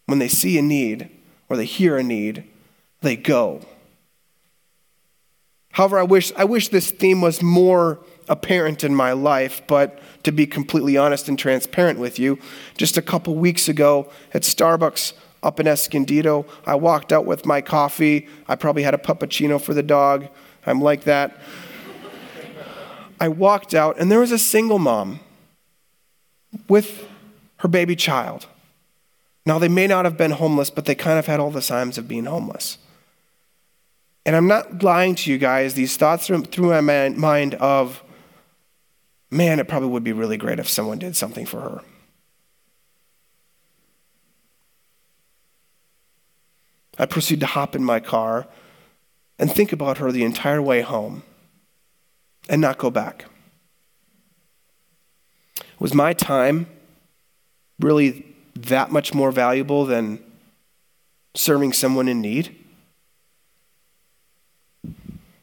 When 0.06 0.19
they 0.19 0.27
see 0.27 0.58
a 0.58 0.62
need 0.62 1.10
or 1.49 1.58
they 1.58 1.65
hear 1.65 1.97
a 1.97 2.04
need, 2.04 2.45
they 3.01 3.15
go. 3.15 3.62
However, 5.73 5.99
I 5.99 6.04
wish, 6.04 6.32
I 6.36 6.43
wish 6.43 6.69
this 6.69 6.91
theme 6.91 7.21
was 7.21 7.41
more 7.41 7.99
apparent 8.27 8.84
in 8.84 8.95
my 8.95 9.13
life, 9.13 9.62
but 9.67 9.99
to 10.23 10.32
be 10.32 10.45
completely 10.45 10.97
honest 10.97 11.27
and 11.27 11.38
transparent 11.38 11.99
with 11.99 12.19
you, 12.19 12.39
just 12.77 12.97
a 12.97 13.01
couple 13.01 13.36
weeks 13.36 13.67
ago 13.69 14.10
at 14.34 14.43
Starbucks 14.43 15.13
up 15.43 15.60
in 15.60 15.67
Escondido, 15.67 16.45
I 16.65 16.75
walked 16.75 17.12
out 17.12 17.25
with 17.25 17.45
my 17.45 17.62
coffee. 17.62 18.27
I 18.47 18.56
probably 18.56 18.84
had 18.84 18.93
a 18.93 18.97
puppuccino 18.97 19.60
for 19.60 19.73
the 19.73 19.84
dog. 19.84 20.27
I'm 20.65 20.82
like 20.82 21.04
that. 21.06 21.38
I 23.19 23.27
walked 23.27 23.73
out, 23.73 23.99
and 23.99 24.12
there 24.12 24.19
was 24.19 24.32
a 24.32 24.39
single 24.39 24.80
mom 24.80 25.19
with 26.67 27.08
her 27.58 27.67
baby 27.67 27.95
child. 27.95 28.47
Now, 29.45 29.60
they 29.60 29.67
may 29.67 29.88
not 29.88 30.06
have 30.06 30.17
been 30.17 30.32
homeless, 30.32 30.69
but 30.69 30.86
they 30.86 30.95
kind 30.95 31.17
of 31.17 31.25
had 31.25 31.39
all 31.39 31.51
the 31.51 31.62
signs 31.62 31.97
of 31.97 32.08
being 32.08 32.25
homeless. 32.25 32.77
And 34.25 34.36
I'm 34.36 34.47
not 34.47 34.84
lying 34.84 35.15
to 35.15 35.32
you 35.32 35.39
guys, 35.39 35.73
these 35.73 35.97
thoughts 35.97 36.27
through 36.27 36.45
my 36.58 36.82
mind 36.82 37.56
of, 37.56 38.04
man, 39.32 39.60
it 39.60 39.67
probably 39.67 39.89
would 39.89 40.04
be 40.04 40.13
really 40.13 40.38
great 40.38 40.60
if 40.60 40.69
someone 40.69 40.99
did 40.99 41.15
something 41.15 41.45
for 41.45 41.62
her. 41.62 41.82
I 47.01 47.07
proceed 47.07 47.39
to 47.39 47.47
hop 47.47 47.75
in 47.75 47.83
my 47.83 47.99
car 47.99 48.45
and 49.39 49.51
think 49.51 49.73
about 49.73 49.97
her 49.97 50.11
the 50.11 50.23
entire 50.23 50.61
way 50.61 50.81
home 50.81 51.23
and 52.47 52.61
not 52.61 52.77
go 52.77 52.91
back. 52.91 53.25
Was 55.79 55.95
my 55.95 56.13
time 56.13 56.67
really 57.79 58.35
that 58.55 58.91
much 58.91 59.15
more 59.15 59.31
valuable 59.31 59.83
than 59.83 60.23
serving 61.33 61.73
someone 61.73 62.07
in 62.07 62.21
need? 62.21 62.55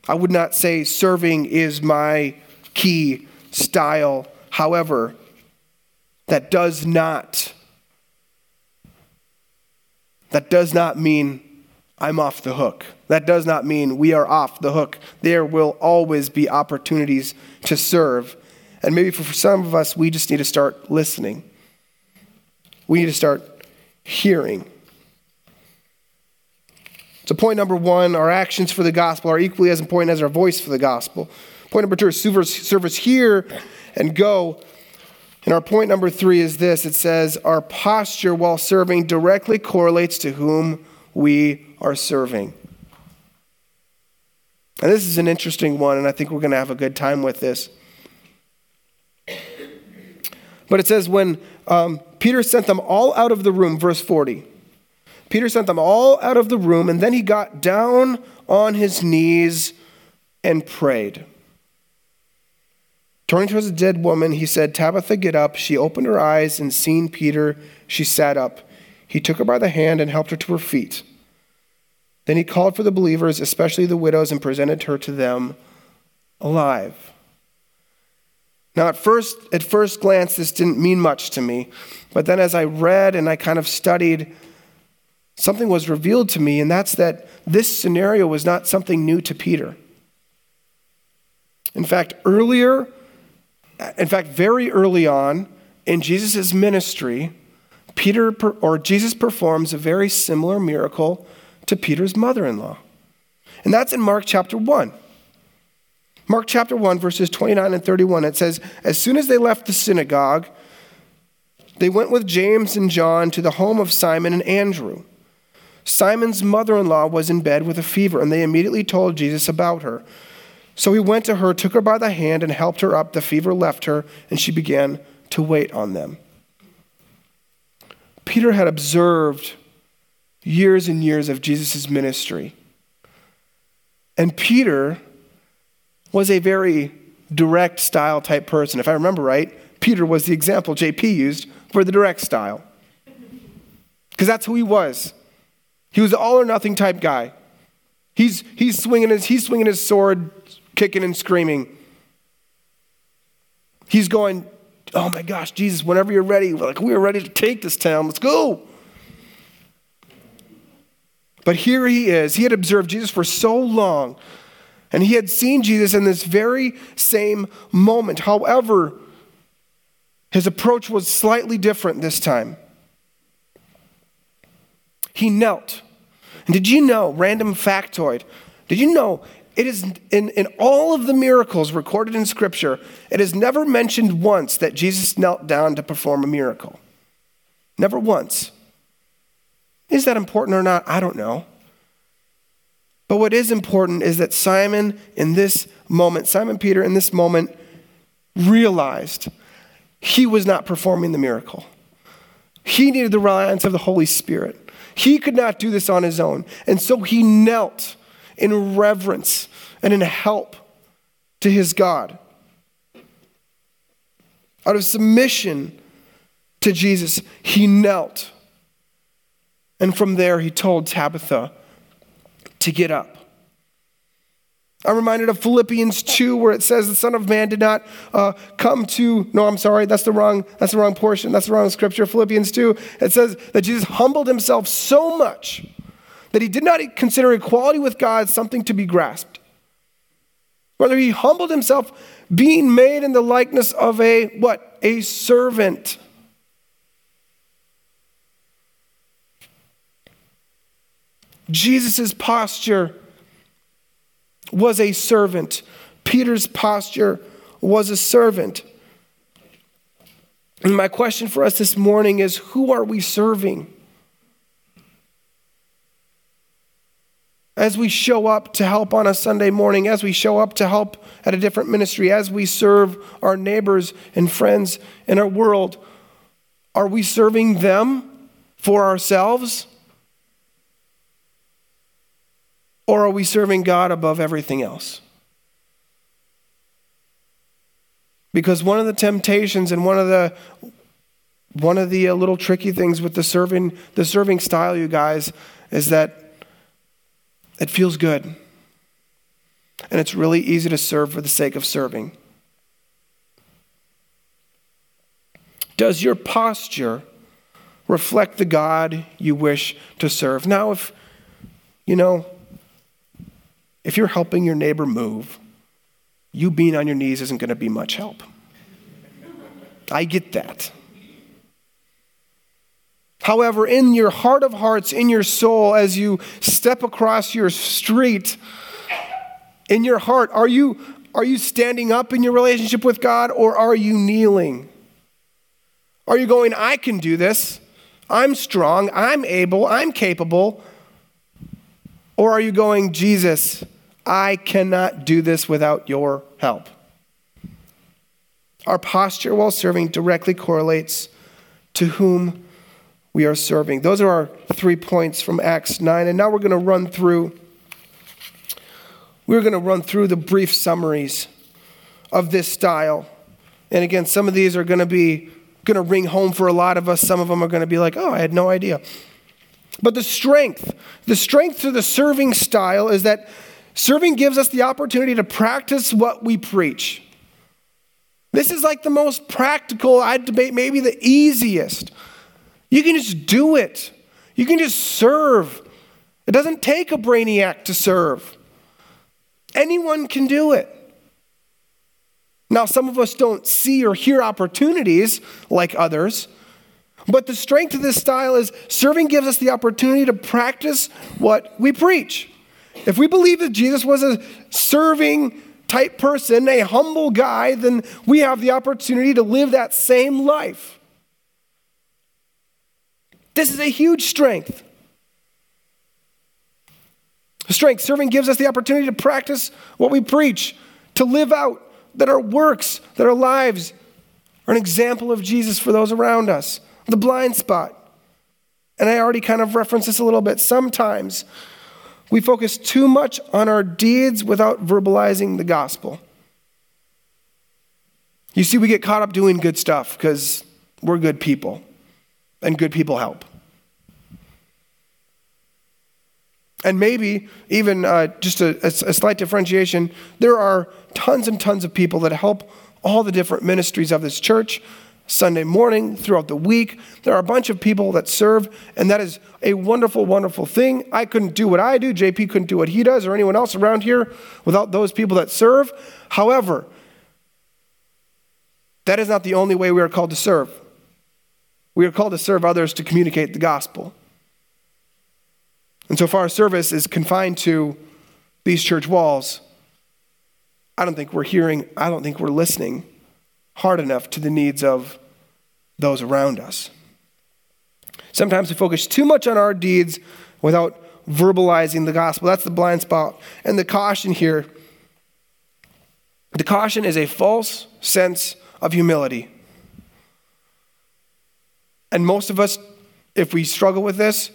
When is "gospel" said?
28.93-29.31, 30.79-31.29, 435.45-436.01, 473.39-473.95, 491.93-492.27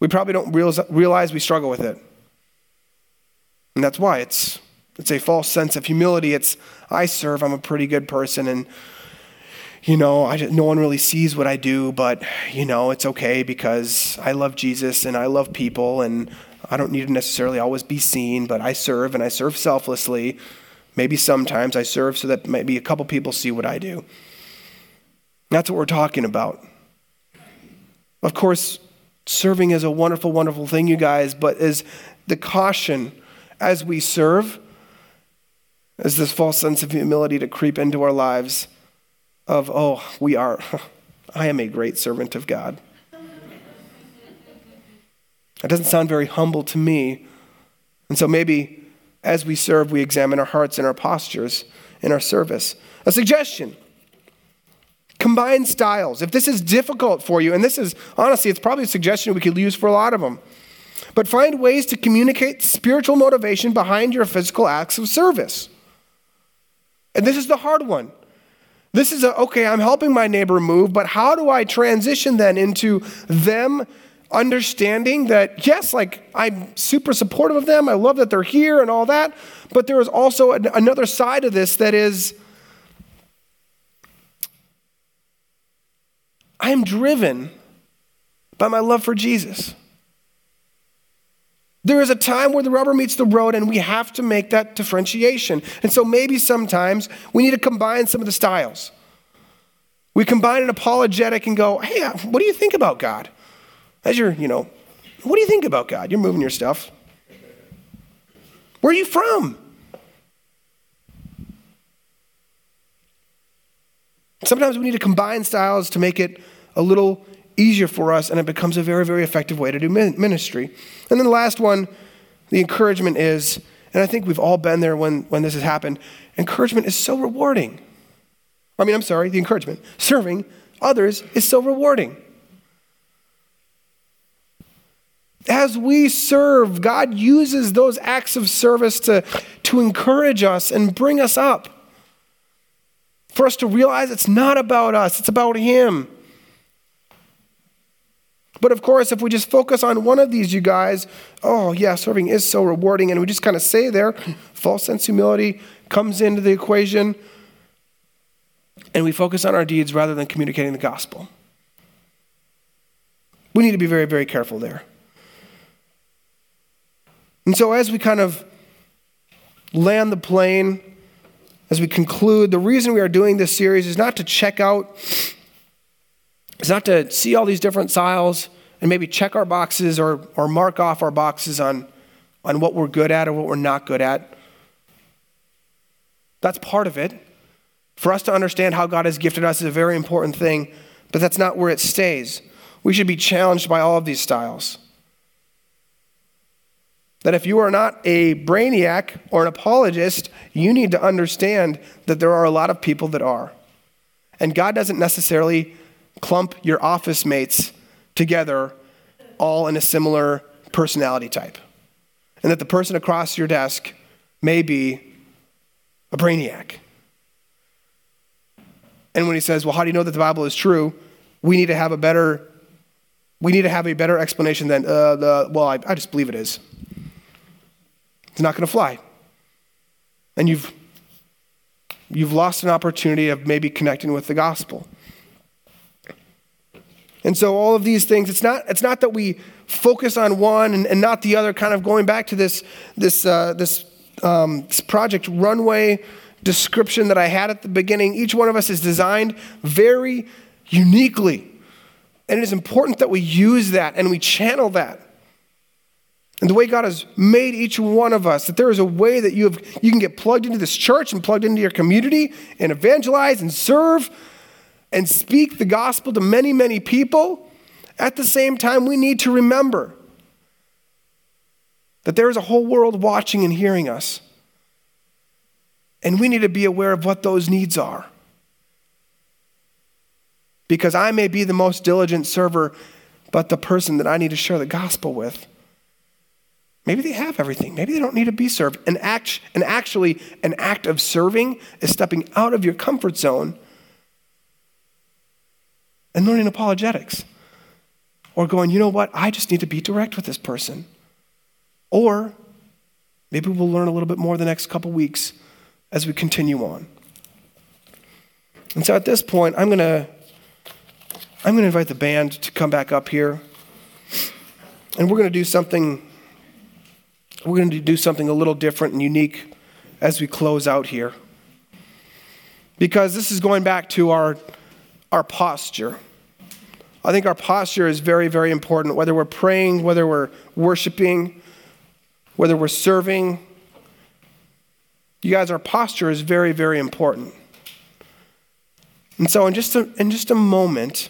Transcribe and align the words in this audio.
we 0.00 0.08
probably 0.08 0.32
don't 0.32 0.52
realize 0.52 1.32
we 1.32 1.40
struggle 1.40 1.70
with 1.70 1.80
it. 1.80 1.98
And 3.74 3.84
that's 3.84 3.98
why 3.98 4.18
it's, 4.18 4.58
it's 4.98 5.10
a 5.10 5.18
false 5.18 5.48
sense 5.48 5.76
of 5.76 5.86
humility. 5.86 6.34
It's, 6.34 6.56
I 6.90 7.06
serve, 7.06 7.42
I'm 7.42 7.52
a 7.52 7.58
pretty 7.58 7.86
good 7.86 8.08
person, 8.08 8.46
and, 8.48 8.66
you 9.84 9.96
know, 9.96 10.34
just, 10.36 10.52
no 10.52 10.64
one 10.64 10.78
really 10.78 10.98
sees 10.98 11.36
what 11.36 11.46
I 11.46 11.56
do, 11.56 11.92
but, 11.92 12.22
you 12.52 12.64
know, 12.64 12.90
it's 12.90 13.06
okay 13.06 13.42
because 13.42 14.18
I 14.20 14.32
love 14.32 14.56
Jesus 14.56 15.04
and 15.04 15.16
I 15.16 15.26
love 15.26 15.52
people, 15.52 16.00
and 16.00 16.30
I 16.70 16.76
don't 16.76 16.90
need 16.90 17.06
to 17.06 17.12
necessarily 17.12 17.58
always 17.58 17.82
be 17.82 17.98
seen, 17.98 18.46
but 18.46 18.60
I 18.60 18.72
serve 18.72 19.14
and 19.14 19.22
I 19.22 19.28
serve 19.28 19.56
selflessly. 19.56 20.38
Maybe 20.96 21.16
sometimes 21.16 21.76
I 21.76 21.82
serve 21.82 22.16
so 22.18 22.26
that 22.28 22.48
maybe 22.48 22.76
a 22.76 22.80
couple 22.80 23.04
people 23.04 23.30
see 23.30 23.50
what 23.50 23.66
I 23.66 23.78
do. 23.78 24.04
That's 25.50 25.70
what 25.70 25.76
we're 25.76 25.86
talking 25.86 26.24
about. 26.24 26.64
Of 28.22 28.34
course, 28.34 28.80
serving 29.26 29.70
is 29.70 29.84
a 29.84 29.90
wonderful, 29.90 30.32
wonderful 30.32 30.66
thing, 30.66 30.88
you 30.88 30.96
guys, 30.96 31.34
but 31.34 31.58
is 31.58 31.84
the 32.26 32.36
caution 32.36 33.12
as 33.60 33.84
we 33.84 34.00
serve, 34.00 34.58
as 35.98 36.16
this 36.16 36.32
false 36.32 36.58
sense 36.58 36.82
of 36.82 36.92
humility 36.92 37.38
to 37.38 37.48
creep 37.48 37.78
into 37.78 38.02
our 38.02 38.12
lives 38.12 38.68
of, 39.46 39.70
oh, 39.70 40.02
we 40.20 40.36
are, 40.36 40.58
I 41.34 41.46
am 41.46 41.60
a 41.60 41.68
great 41.68 41.98
servant 41.98 42.34
of 42.34 42.46
God. 42.46 42.80
That 45.62 45.68
doesn't 45.68 45.86
sound 45.86 46.08
very 46.08 46.26
humble 46.26 46.62
to 46.64 46.78
me. 46.78 47.26
And 48.08 48.18
so 48.18 48.28
maybe 48.28 48.84
as 49.24 49.44
we 49.44 49.56
serve, 49.56 49.90
we 49.90 50.00
examine 50.00 50.38
our 50.38 50.44
hearts 50.44 50.78
and 50.78 50.86
our 50.86 50.94
postures 50.94 51.64
in 52.00 52.12
our 52.12 52.20
service. 52.20 52.76
A 53.04 53.12
suggestion 53.12 53.76
combine 55.18 55.64
styles. 55.64 56.20
If 56.20 56.30
this 56.30 56.46
is 56.46 56.60
difficult 56.60 57.22
for 57.22 57.40
you, 57.40 57.54
and 57.54 57.64
this 57.64 57.78
is 57.78 57.94
honestly, 58.18 58.50
it's 58.50 58.60
probably 58.60 58.84
a 58.84 58.86
suggestion 58.86 59.34
we 59.34 59.40
could 59.40 59.56
use 59.56 59.74
for 59.74 59.86
a 59.86 59.92
lot 59.92 60.12
of 60.12 60.20
them, 60.20 60.38
but 61.14 61.26
find 61.26 61.58
ways 61.58 61.86
to 61.86 61.96
communicate 61.96 62.62
spiritual 62.62 63.16
motivation 63.16 63.72
behind 63.72 64.12
your 64.12 64.26
physical 64.26 64.68
acts 64.68 64.98
of 64.98 65.08
service. 65.08 65.70
And 67.16 67.26
this 67.26 67.36
is 67.36 67.48
the 67.48 67.56
hard 67.56 67.86
one. 67.86 68.12
This 68.92 69.10
is 69.10 69.24
a, 69.24 69.34
okay, 69.36 69.66
I'm 69.66 69.80
helping 69.80 70.12
my 70.12 70.26
neighbor 70.26 70.60
move, 70.60 70.92
but 70.92 71.06
how 71.06 71.34
do 71.34 71.50
I 71.50 71.64
transition 71.64 72.36
then 72.36 72.56
into 72.56 73.00
them 73.26 73.86
understanding 74.30 75.28
that, 75.28 75.66
yes, 75.66 75.94
like 75.94 76.28
I'm 76.34 76.76
super 76.76 77.12
supportive 77.12 77.56
of 77.56 77.66
them. 77.66 77.88
I 77.88 77.94
love 77.94 78.16
that 78.16 78.30
they're 78.30 78.42
here 78.42 78.80
and 78.80 78.90
all 78.90 79.06
that. 79.06 79.34
But 79.72 79.86
there 79.86 80.00
is 80.00 80.08
also 80.08 80.52
an, 80.52 80.66
another 80.74 81.06
side 81.06 81.44
of 81.44 81.52
this 81.52 81.76
that 81.76 81.94
is, 81.94 82.34
I 86.60 86.70
am 86.70 86.84
driven 86.84 87.50
by 88.58 88.68
my 88.68 88.80
love 88.80 89.02
for 89.02 89.14
Jesus. 89.14 89.74
There 91.86 92.02
is 92.02 92.10
a 92.10 92.16
time 92.16 92.52
where 92.52 92.64
the 92.64 92.70
rubber 92.70 92.92
meets 92.92 93.14
the 93.14 93.24
road, 93.24 93.54
and 93.54 93.68
we 93.68 93.78
have 93.78 94.12
to 94.14 94.22
make 94.22 94.50
that 94.50 94.74
differentiation. 94.74 95.62
And 95.84 95.92
so 95.92 96.04
maybe 96.04 96.36
sometimes 96.36 97.08
we 97.32 97.44
need 97.44 97.52
to 97.52 97.60
combine 97.60 98.08
some 98.08 98.20
of 98.20 98.26
the 98.26 98.32
styles. 98.32 98.90
We 100.12 100.24
combine 100.24 100.64
an 100.64 100.68
apologetic 100.68 101.46
and 101.46 101.56
go, 101.56 101.78
hey, 101.78 102.02
uh, 102.02 102.18
what 102.18 102.40
do 102.40 102.44
you 102.44 102.52
think 102.52 102.74
about 102.74 102.98
God? 102.98 103.30
As 104.04 104.18
you're, 104.18 104.32
you 104.32 104.48
know, 104.48 104.68
what 105.22 105.36
do 105.36 105.40
you 105.40 105.46
think 105.46 105.64
about 105.64 105.86
God? 105.86 106.10
You're 106.10 106.18
moving 106.18 106.40
your 106.40 106.50
stuff. 106.50 106.90
Where 108.80 108.90
are 108.90 108.96
you 108.96 109.04
from? 109.04 109.56
Sometimes 114.42 114.76
we 114.76 114.82
need 114.82 114.90
to 114.90 114.98
combine 114.98 115.44
styles 115.44 115.88
to 115.90 116.00
make 116.00 116.18
it 116.18 116.42
a 116.74 116.82
little 116.82 117.24
easier 117.56 117.88
for 117.88 118.12
us, 118.12 118.30
and 118.30 118.38
it 118.38 118.46
becomes 118.46 118.76
a 118.76 118.82
very, 118.82 119.04
very 119.04 119.22
effective 119.22 119.58
way 119.58 119.70
to 119.70 119.78
do 119.78 119.88
ministry. 119.88 120.66
And 121.10 121.18
then 121.18 121.24
the 121.24 121.30
last 121.30 121.60
one, 121.60 121.88
the 122.50 122.60
encouragement 122.60 123.16
is, 123.16 123.60
and 123.94 124.02
I 124.02 124.06
think 124.06 124.26
we've 124.26 124.38
all 124.38 124.58
been 124.58 124.80
there 124.80 124.96
when, 124.96 125.22
when 125.24 125.42
this 125.42 125.54
has 125.54 125.62
happened, 125.62 125.98
encouragement 126.36 126.86
is 126.86 126.96
so 126.96 127.16
rewarding. 127.16 127.80
I 128.78 128.84
mean, 128.84 128.94
I'm 128.94 129.02
sorry, 129.02 129.28
the 129.30 129.38
encouragement. 129.38 129.80
Serving 129.98 130.44
others 130.82 131.22
is 131.34 131.48
so 131.48 131.62
rewarding. 131.62 132.22
as 135.48 135.78
we 135.78 136.08
serve, 136.08 136.80
God 136.80 137.14
uses 137.14 137.72
those 137.72 137.98
acts 137.98 138.36
of 138.36 138.48
service 138.48 139.00
to, 139.00 139.22
to 139.64 139.80
encourage 139.80 140.42
us 140.42 140.70
and 140.70 140.94
bring 140.94 141.20
us 141.20 141.36
up. 141.36 141.68
For 143.28 143.46
us 143.46 143.56
to 143.56 143.66
realize 143.66 144.10
it's 144.10 144.28
not 144.28 144.56
about 144.56 144.94
us, 144.94 145.18
it's 145.18 145.28
about 145.28 145.56
Him. 145.56 146.08
But 148.60 148.72
of 148.72 148.82
course, 148.82 149.12
if 149.12 149.20
we 149.20 149.30
just 149.30 149.50
focus 149.50 149.82
on 149.82 150.04
one 150.04 150.18
of 150.18 150.30
these, 150.30 150.52
you 150.52 150.60
guys, 150.60 151.06
oh, 151.42 151.72
yeah, 151.72 151.94
serving 151.94 152.28
is 152.28 152.48
so 152.48 152.62
rewarding, 152.62 153.10
and 153.10 153.20
we 153.20 153.26
just 153.26 153.42
kind 153.42 153.56
of 153.56 153.62
say 153.62 153.90
there, 153.90 154.12
false 154.54 154.84
sense 154.84 155.06
humility 155.06 155.60
comes 155.88 156.20
into 156.20 156.40
the 156.40 156.50
equation, 156.50 157.14
and 158.94 159.04
we 159.04 159.12
focus 159.12 159.44
on 159.44 159.54
our 159.54 159.64
deeds 159.64 159.92
rather 159.94 160.14
than 160.14 160.26
communicating 160.26 160.72
the 160.72 160.78
gospel. 160.78 161.28
We 163.54 163.62
need 163.62 163.72
to 163.72 163.78
be 163.78 163.86
very, 163.86 164.04
very 164.04 164.26
careful 164.26 164.58
there. 164.58 164.82
And 167.46 167.56
so, 167.56 167.72
as 167.72 167.90
we 167.90 167.98
kind 167.98 168.20
of 168.20 168.44
land 169.72 170.10
the 170.10 170.16
plane, 170.16 170.80
as 171.70 171.80
we 171.80 171.86
conclude, 171.86 172.50
the 172.50 172.58
reason 172.58 172.92
we 172.92 173.00
are 173.00 173.08
doing 173.08 173.36
this 173.36 173.56
series 173.56 173.86
is 173.86 173.96
not 173.96 174.16
to 174.16 174.24
check 174.24 174.60
out, 174.60 174.96
it's 176.58 176.68
not 176.68 176.84
to 176.86 177.10
see 177.10 177.34
all 177.34 177.44
these 177.44 177.60
different 177.60 177.90
styles 177.90 178.48
and 178.80 178.88
maybe 178.88 179.06
check 179.06 179.36
our 179.36 179.44
boxes 179.44 179.98
or, 179.98 180.26
or 180.36 180.48
mark 180.48 180.80
off 180.80 181.02
our 181.02 181.10
boxes 181.10 181.60
on, 181.60 181.88
on 182.44 182.60
what 182.60 182.74
we're 182.74 182.88
good 182.88 183.10
at 183.10 183.28
or 183.28 183.32
what 183.32 183.46
we're 183.46 183.56
not 183.56 183.86
good 183.86 184.00
at. 184.00 184.36
That's 186.40 186.58
part 186.58 186.86
of 186.86 186.96
it. 186.96 187.14
For 187.96 188.12
us 188.12 188.22
to 188.22 188.32
understand 188.32 188.74
how 188.74 188.86
God 188.86 189.06
has 189.06 189.18
gifted 189.18 189.44
us 189.44 189.60
is 189.60 189.66
a 189.66 189.70
very 189.70 189.96
important 189.96 190.36
thing, 190.36 190.72
but 191.12 191.20
that's 191.20 191.38
not 191.38 191.56
where 191.56 191.70
it 191.70 191.80
stays. 191.80 192.42
We 192.82 192.92
should 192.92 193.06
be 193.06 193.16
challenged 193.16 193.68
by 193.68 193.80
all 193.80 193.96
of 193.96 194.04
these 194.04 194.20
styles 194.20 194.78
that 197.26 197.34
if 197.34 197.44
you 197.44 197.58
are 197.58 197.72
not 197.72 197.98
a 198.04 198.36
brainiac 198.44 199.18
or 199.32 199.42
an 199.42 199.48
apologist, 199.48 200.30
you 200.52 200.72
need 200.72 200.92
to 200.92 201.02
understand 201.02 201.80
that 202.06 202.20
there 202.20 202.32
are 202.32 202.44
a 202.44 202.52
lot 202.52 202.70
of 202.70 202.80
people 202.80 203.08
that 203.08 203.20
are. 203.20 203.50
And 204.38 204.54
God 204.54 204.76
doesn't 204.76 204.96
necessarily 204.96 205.74
clump 206.20 206.54
your 206.62 206.82
office 206.82 207.24
mates 207.24 207.72
together 208.14 208.72
all 209.38 209.66
in 209.66 209.76
a 209.76 209.80
similar 209.80 210.42
personality 210.72 211.28
type. 211.28 211.58
And 212.42 212.50
that 212.50 212.58
the 212.58 212.64
person 212.64 212.96
across 212.96 213.36
your 213.36 213.46
desk 213.46 213.92
may 214.42 214.62
be 214.62 215.14
a 216.12 216.16
brainiac. 216.16 216.76
And 219.14 219.26
when 219.26 219.34
he 219.34 219.40
says, 219.40 219.64
Well, 219.64 219.72
how 219.72 219.84
do 219.84 219.88
you 219.88 219.94
know 219.94 220.02
that 220.02 220.10
the 220.10 220.18
Bible 220.18 220.44
is 220.44 220.54
true? 220.54 220.94
We 221.42 221.56
need 221.56 221.66
to 221.66 221.74
have 221.74 221.92
a 221.92 221.96
better 221.96 222.46
we 223.40 223.52
need 223.52 223.62
to 223.62 223.68
have 223.68 223.86
a 223.86 223.92
better 223.92 224.18
explanation 224.18 224.68
than 224.68 224.84
uh, 224.84 225.16
the 225.16 225.48
well, 225.50 225.68
I, 225.68 225.78
I 225.86 225.94
just 225.94 226.10
believe 226.10 226.28
it 226.28 226.34
is. 226.34 226.58
It's 228.32 228.40
not 228.40 228.54
going 228.54 228.66
to 228.66 228.70
fly. 228.70 228.98
And 230.36 230.48
you've, 230.48 230.70
you've 232.10 232.34
lost 232.34 232.62
an 232.62 232.68
opportunity 232.68 233.30
of 233.30 233.46
maybe 233.46 233.70
connecting 233.70 234.12
with 234.12 234.26
the 234.26 234.34
gospel. 234.34 234.86
And 237.26 237.36
so 237.36 237.56
all 237.56 237.74
of 237.74 237.82
these 237.82 238.04
things, 238.04 238.30
it's 238.30 238.44
not, 238.44 238.62
it's 238.68 238.82
not 238.82 239.00
that 239.00 239.12
we 239.12 239.40
focus 239.66 240.16
on 240.16 240.38
one 240.38 240.72
and, 240.72 240.86
and 240.86 241.00
not 241.00 241.22
the 241.22 241.34
other, 241.34 241.52
kind 241.52 241.74
of 241.74 241.82
going 241.82 242.06
back 242.06 242.28
to 242.28 242.36
this, 242.36 242.62
this, 242.96 243.26
uh, 243.26 243.52
this, 243.52 243.84
um, 244.22 244.64
this 244.68 244.80
project 244.80 245.26
runway 245.26 246.04
description 246.44 247.08
that 247.08 247.18
I 247.18 247.26
had 247.26 247.50
at 247.50 247.62
the 247.62 247.68
beginning. 247.68 248.14
Each 248.14 248.32
one 248.32 248.48
of 248.48 248.54
us 248.54 248.70
is 248.70 248.80
designed 248.80 249.36
very 249.62 250.28
uniquely. 250.68 251.50
And 252.28 252.38
it 252.38 252.44
is 252.44 252.52
important 252.52 252.98
that 253.00 253.10
we 253.10 253.18
use 253.18 253.72
that 253.72 253.96
and 253.96 254.08
we 254.08 254.20
channel 254.20 254.70
that. 254.70 255.00
And 256.40 256.48
the 256.48 256.54
way 256.54 256.66
God 256.66 256.84
has 256.84 257.06
made 257.16 257.56
each 257.56 257.80
one 257.80 258.12
of 258.12 258.24
us, 258.24 258.46
that 258.46 258.56
there 258.56 258.70
is 258.70 258.78
a 258.78 258.84
way 258.84 259.18
that 259.18 259.32
you, 259.32 259.44
have, 259.44 259.58
you 259.82 259.90
can 259.90 259.98
get 259.98 260.16
plugged 260.16 260.46
into 260.46 260.58
this 260.58 260.76
church 260.76 261.12
and 261.12 261.24
plugged 261.24 261.44
into 261.44 261.60
your 261.60 261.70
community 261.72 262.34
and 262.60 262.70
evangelize 262.70 263.42
and 263.42 263.52
serve 263.52 264.10
and 264.96 265.06
speak 265.06 265.58
the 265.58 265.64
gospel 265.66 266.10
to 266.14 266.20
many, 266.20 266.54
many 266.54 266.80
people. 266.80 267.48
At 267.98 268.16
the 268.16 268.24
same 268.24 268.56
time, 268.56 268.86
we 268.86 268.96
need 268.96 269.20
to 269.20 269.30
remember 269.30 269.94
that 272.04 272.16
there 272.16 272.30
is 272.30 272.36
a 272.36 272.40
whole 272.40 272.66
world 272.66 273.02
watching 273.02 273.44
and 273.44 273.52
hearing 273.52 273.90
us. 273.90 274.22
And 276.02 276.18
we 276.18 276.28
need 276.28 276.40
to 276.40 276.48
be 276.48 276.64
aware 276.64 276.92
of 276.92 277.04
what 277.04 277.22
those 277.22 277.48
needs 277.48 277.76
are. 277.76 278.06
Because 280.66 280.94
I 280.94 281.10
may 281.10 281.28
be 281.28 281.44
the 281.44 281.52
most 281.52 281.84
diligent 281.84 282.26
server, 282.26 282.74
but 283.30 283.50
the 283.50 283.58
person 283.58 283.98
that 283.98 284.06
I 284.06 284.16
need 284.16 284.30
to 284.30 284.36
share 284.36 284.58
the 284.58 284.66
gospel 284.66 285.12
with 285.12 285.46
Maybe 286.86 287.02
they 287.02 287.12
have 287.12 287.40
everything. 287.40 287.74
Maybe 287.74 287.92
they 287.92 287.98
don't 287.98 288.14
need 288.14 288.26
to 288.26 288.32
be 288.32 288.48
served. 288.48 288.78
And, 288.86 288.96
act, 288.98 289.40
and 289.56 289.64
actually, 289.64 290.22
an 290.44 290.54
act 290.56 290.86
of 290.86 291.00
serving 291.00 291.58
is 291.80 291.90
stepping 291.90 292.28
out 292.36 292.54
of 292.54 292.64
your 292.64 292.74
comfort 292.74 293.16
zone 293.16 293.58
and 296.16 296.26
learning 296.26 296.48
apologetics. 296.48 297.24
Or 298.34 298.46
going, 298.46 298.70
you 298.70 298.78
know 298.78 298.88
what, 298.88 299.10
I 299.14 299.30
just 299.30 299.50
need 299.50 299.60
to 299.60 299.66
be 299.66 299.80
direct 299.80 300.16
with 300.16 300.24
this 300.24 300.38
person. 300.38 300.86
Or 301.90 302.32
maybe 303.30 303.50
we'll 303.50 303.70
learn 303.70 303.86
a 303.86 303.92
little 303.92 304.06
bit 304.06 304.18
more 304.18 304.36
the 304.36 304.44
next 304.44 304.66
couple 304.66 304.90
weeks 304.90 305.32
as 305.92 306.06
we 306.06 306.12
continue 306.12 306.64
on. 306.64 306.88
And 308.74 308.84
so 308.84 308.94
at 308.96 309.04
this 309.04 309.22
point, 309.22 309.54
I'm 309.56 309.68
going 309.68 309.78
to 309.78 310.08
I'm 311.44 311.54
going 311.54 311.62
to 311.62 311.66
invite 311.66 311.86
the 311.86 311.94
band 311.94 312.32
to 312.42 312.50
come 312.50 312.70
back 312.70 312.90
up 312.90 313.08
here. 313.08 313.40
And 314.98 315.08
we're 315.08 315.16
going 315.16 315.28
to 315.28 315.38
do 315.38 315.44
something 315.44 316.02
we're 317.44 317.56
going 317.56 317.70
to 317.70 317.80
do 317.80 317.96
something 317.96 318.28
a 318.28 318.32
little 318.32 318.54
different 318.54 318.94
and 318.94 319.02
unique 319.02 319.54
as 320.00 320.20
we 320.20 320.26
close 320.26 320.66
out 320.66 320.88
here. 320.88 321.12
Because 322.78 323.14
this 323.14 323.30
is 323.30 323.38
going 323.38 323.62
back 323.62 323.88
to 323.90 324.10
our 324.10 324.36
our 325.12 325.22
posture. 325.22 325.98
I 327.06 327.12
think 327.12 327.24
our 327.24 327.36
posture 327.36 327.86
is 327.86 328.00
very, 328.00 328.26
very 328.26 328.50
important, 328.50 328.96
whether 328.96 329.14
we're 329.14 329.24
praying, 329.24 329.84
whether 329.84 330.04
we're 330.04 330.28
worshiping, 330.56 331.40
whether 332.34 332.56
we're 332.56 332.66
serving. 332.66 333.38
You 335.22 335.30
guys, 335.30 335.48
our 335.52 335.60
posture 335.60 336.10
is 336.10 336.22
very, 336.22 336.50
very 336.50 336.80
important. 336.80 337.32
And 339.18 339.30
so, 339.30 339.46
in 339.46 339.54
just 339.54 339.76
a, 339.76 339.88
in 340.00 340.10
just 340.10 340.32
a 340.32 340.34
moment, 340.34 341.08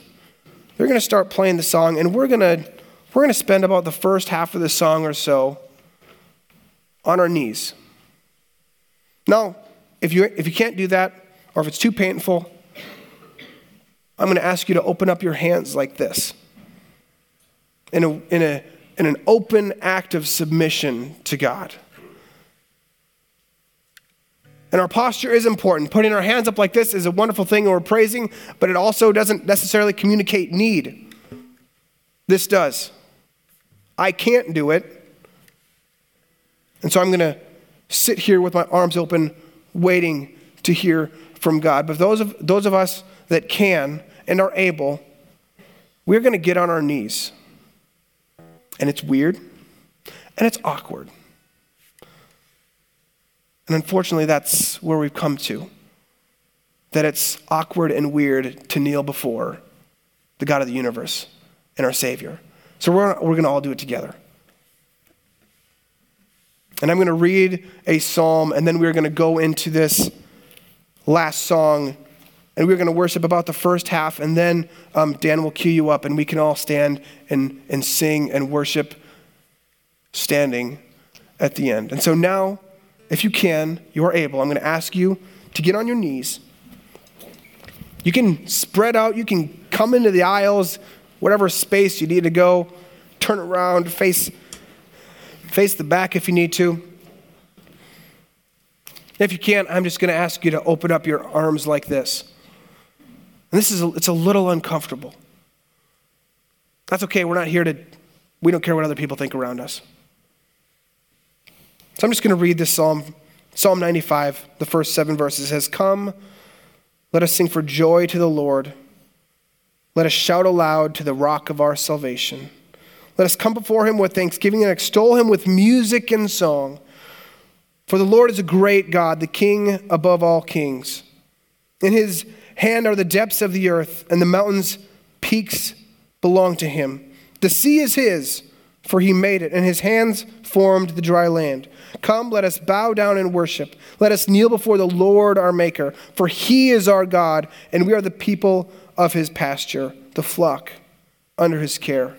they're 0.76 0.86
going 0.86 0.98
to 0.98 1.04
start 1.04 1.30
playing 1.30 1.56
the 1.56 1.62
song, 1.62 1.98
and 1.98 2.14
we're 2.14 2.28
going 2.28 2.40
to 2.40 2.70
we're 3.14 3.22
going 3.22 3.30
to 3.30 3.34
spend 3.34 3.64
about 3.64 3.86
the 3.86 3.92
first 3.92 4.28
half 4.28 4.54
of 4.54 4.60
the 4.60 4.68
song 4.68 5.06
or 5.06 5.14
so 5.14 5.58
on 7.06 7.20
our 7.20 7.28
knees. 7.28 7.72
Now, 9.26 9.56
if 10.02 10.12
you 10.12 10.24
if 10.24 10.46
you 10.46 10.52
can't 10.52 10.76
do 10.76 10.88
that, 10.88 11.14
or 11.54 11.62
if 11.62 11.68
it's 11.68 11.78
too 11.78 11.90
painful, 11.90 12.50
I'm 14.18 14.26
going 14.26 14.36
to 14.36 14.44
ask 14.44 14.68
you 14.68 14.74
to 14.74 14.82
open 14.82 15.08
up 15.08 15.22
your 15.22 15.34
hands 15.34 15.74
like 15.74 15.96
this 15.96 16.32
in, 17.92 18.02
a, 18.02 18.10
in, 18.10 18.42
a, 18.42 18.64
in 18.96 19.06
an 19.06 19.16
open 19.26 19.74
act 19.82 20.14
of 20.14 20.26
submission 20.26 21.16
to 21.24 21.36
God. 21.36 21.74
And 24.72 24.80
our 24.80 24.88
posture 24.88 25.32
is 25.32 25.46
important. 25.46 25.90
Putting 25.90 26.12
our 26.12 26.22
hands 26.22 26.48
up 26.48 26.58
like 26.58 26.72
this 26.72 26.92
is 26.92 27.06
a 27.06 27.10
wonderful 27.10 27.44
thing 27.44 27.64
and 27.64 27.72
we're 27.72 27.80
praising, 27.80 28.30
but 28.58 28.68
it 28.68 28.76
also 28.76 29.12
doesn't 29.12 29.46
necessarily 29.46 29.92
communicate 29.92 30.52
need. 30.52 31.14
This 32.26 32.46
does. 32.46 32.90
I 33.96 34.12
can't 34.12 34.52
do 34.52 34.70
it. 34.70 34.92
And 36.82 36.92
so 36.92 37.00
I'm 37.00 37.08
going 37.08 37.20
to 37.20 37.38
sit 37.88 38.18
here 38.18 38.40
with 38.40 38.54
my 38.54 38.64
arms 38.64 38.96
open, 38.96 39.34
waiting 39.72 40.36
to 40.64 40.72
hear 40.72 41.10
from 41.34 41.60
God. 41.60 41.86
But 41.86 41.98
those 41.98 42.20
of, 42.20 42.34
those 42.40 42.66
of 42.66 42.74
us 42.74 43.04
that 43.28 43.48
can 43.48 44.02
and 44.26 44.40
are 44.40 44.52
able, 44.54 45.00
we're 46.04 46.20
going 46.20 46.32
to 46.32 46.38
get 46.38 46.56
on 46.56 46.70
our 46.70 46.82
knees. 46.82 47.32
And 48.78 48.90
it's 48.90 49.02
weird 49.02 49.36
and 50.36 50.46
it's 50.46 50.58
awkward. 50.64 51.10
And 53.66 53.74
unfortunately, 53.74 54.26
that's 54.26 54.82
where 54.82 54.98
we've 54.98 55.14
come 55.14 55.36
to. 55.38 55.70
That 56.92 57.04
it's 57.04 57.38
awkward 57.48 57.90
and 57.90 58.12
weird 58.12 58.68
to 58.70 58.80
kneel 58.80 59.02
before 59.02 59.60
the 60.38 60.44
God 60.44 60.62
of 60.62 60.68
the 60.68 60.74
universe 60.74 61.26
and 61.76 61.84
our 61.84 61.92
Savior. 61.92 62.38
So 62.78 62.92
we're, 62.92 63.14
we're 63.14 63.32
going 63.32 63.42
to 63.42 63.48
all 63.48 63.60
do 63.60 63.72
it 63.72 63.78
together. 63.78 64.14
And 66.82 66.90
I'm 66.90 66.98
going 66.98 67.06
to 67.06 67.14
read 67.14 67.66
a 67.86 67.98
psalm, 67.98 68.52
and 68.52 68.68
then 68.68 68.78
we're 68.78 68.92
going 68.92 69.04
to 69.04 69.10
go 69.10 69.38
into 69.38 69.70
this 69.70 70.10
last 71.06 71.42
song 71.42 71.96
and 72.56 72.66
we're 72.66 72.76
going 72.76 72.86
to 72.86 72.92
worship 72.92 73.22
about 73.22 73.46
the 73.46 73.52
first 73.52 73.88
half, 73.88 74.18
and 74.18 74.36
then 74.36 74.68
um, 74.94 75.12
Dan 75.14 75.42
will 75.42 75.50
cue 75.50 75.70
you 75.70 75.90
up, 75.90 76.04
and 76.04 76.16
we 76.16 76.24
can 76.24 76.38
all 76.38 76.54
stand 76.54 77.02
and, 77.28 77.62
and 77.68 77.84
sing 77.84 78.32
and 78.32 78.50
worship 78.50 78.94
standing 80.12 80.78
at 81.38 81.54
the 81.56 81.70
end. 81.70 81.92
And 81.92 82.02
so 82.02 82.14
now, 82.14 82.58
if 83.10 83.22
you 83.24 83.30
can, 83.30 83.80
you 83.92 84.04
are 84.06 84.12
able, 84.12 84.40
I'm 84.40 84.48
going 84.48 84.58
to 84.58 84.66
ask 84.66 84.96
you 84.96 85.18
to 85.54 85.62
get 85.62 85.74
on 85.74 85.86
your 85.86 85.96
knees. 85.96 86.40
You 88.04 88.12
can 88.12 88.46
spread 88.46 88.96
out, 88.96 89.16
you 89.16 89.24
can 89.24 89.66
come 89.70 89.92
into 89.92 90.10
the 90.10 90.22
aisles, 90.22 90.78
whatever 91.20 91.48
space 91.48 92.00
you 92.00 92.06
need 92.06 92.24
to 92.24 92.30
go, 92.30 92.68
turn 93.20 93.38
around, 93.38 93.90
face, 93.92 94.30
face 95.48 95.74
the 95.74 95.84
back 95.84 96.16
if 96.16 96.26
you 96.26 96.32
need 96.32 96.52
to. 96.54 96.82
If 99.18 99.32
you 99.32 99.38
can't, 99.38 99.68
I'm 99.70 99.84
just 99.84 99.98
going 99.98 100.08
to 100.08 100.14
ask 100.14 100.44
you 100.44 100.50
to 100.52 100.62
open 100.62 100.90
up 100.90 101.06
your 101.06 101.26
arms 101.28 101.66
like 101.66 101.86
this. 101.86 102.32
And 103.50 103.58
this 103.58 103.70
is 103.70 103.82
a, 103.82 103.88
it's 103.92 104.08
a 104.08 104.12
little 104.12 104.50
uncomfortable. 104.50 105.14
That's 106.86 107.02
okay. 107.04 107.24
We're 107.24 107.34
not 107.34 107.48
here 107.48 107.64
to 107.64 107.76
we 108.42 108.52
don't 108.52 108.62
care 108.62 108.76
what 108.76 108.84
other 108.84 108.94
people 108.94 109.16
think 109.16 109.34
around 109.34 109.60
us. 109.60 109.80
So 111.94 112.04
I'm 112.06 112.10
just 112.10 112.22
going 112.22 112.36
to 112.36 112.40
read 112.40 112.58
this 112.58 112.70
psalm, 112.70 113.14
Psalm 113.54 113.80
95, 113.80 114.46
the 114.58 114.66
first 114.66 114.94
7 114.94 115.16
verses 115.16 115.46
it 115.46 115.48
says, 115.48 115.68
"Come, 115.68 116.12
let 117.12 117.22
us 117.22 117.32
sing 117.32 117.48
for 117.48 117.62
joy 117.62 118.06
to 118.06 118.18
the 118.18 118.28
Lord. 118.28 118.74
Let 119.94 120.04
us 120.04 120.12
shout 120.12 120.44
aloud 120.44 120.94
to 120.96 121.04
the 121.04 121.14
rock 121.14 121.48
of 121.48 121.60
our 121.60 121.74
salvation. 121.74 122.50
Let 123.16 123.24
us 123.24 123.34
come 123.34 123.54
before 123.54 123.86
him 123.86 123.96
with 123.96 124.12
thanksgiving 124.12 124.62
and 124.62 124.70
extol 124.70 125.16
him 125.16 125.28
with 125.28 125.46
music 125.46 126.10
and 126.10 126.30
song. 126.30 126.80
For 127.86 127.96
the 127.96 128.04
Lord 128.04 128.30
is 128.30 128.38
a 128.38 128.42
great 128.42 128.90
God, 128.90 129.20
the 129.20 129.26
king 129.26 129.86
above 129.88 130.22
all 130.22 130.42
kings. 130.42 131.02
In 131.80 131.94
his 131.94 132.26
hand 132.56 132.86
are 132.86 132.96
the 132.96 133.04
depths 133.04 133.40
of 133.40 133.52
the 133.52 133.68
earth, 133.68 134.04
and 134.10 134.20
the 134.20 134.26
mountains' 134.26 134.78
peaks 135.20 135.74
belong 136.20 136.56
to 136.56 136.68
him. 136.68 137.12
The 137.40 137.48
sea 137.48 137.78
is 137.78 137.94
his, 137.94 138.42
for 138.82 139.00
he 139.00 139.12
made 139.12 139.42
it, 139.42 139.52
and 139.52 139.64
his 139.64 139.80
hands 139.80 140.26
formed 140.42 140.90
the 140.90 141.02
dry 141.02 141.28
land. 141.28 141.68
Come, 142.02 142.30
let 142.30 142.44
us 142.44 142.58
bow 142.58 142.94
down 142.94 143.18
and 143.18 143.32
worship. 143.32 143.76
Let 144.00 144.12
us 144.12 144.28
kneel 144.28 144.48
before 144.48 144.78
the 144.78 144.86
Lord 144.86 145.38
our 145.38 145.52
Maker, 145.52 145.92
for 146.14 146.28
he 146.28 146.70
is 146.70 146.88
our 146.88 147.06
God, 147.06 147.48
and 147.72 147.86
we 147.86 147.92
are 147.92 148.02
the 148.02 148.10
people 148.10 148.70
of 148.96 149.12
his 149.12 149.30
pasture, 149.30 149.94
the 150.14 150.22
flock 150.22 150.72
under 151.38 151.60
his 151.60 151.78
care. 151.78 152.16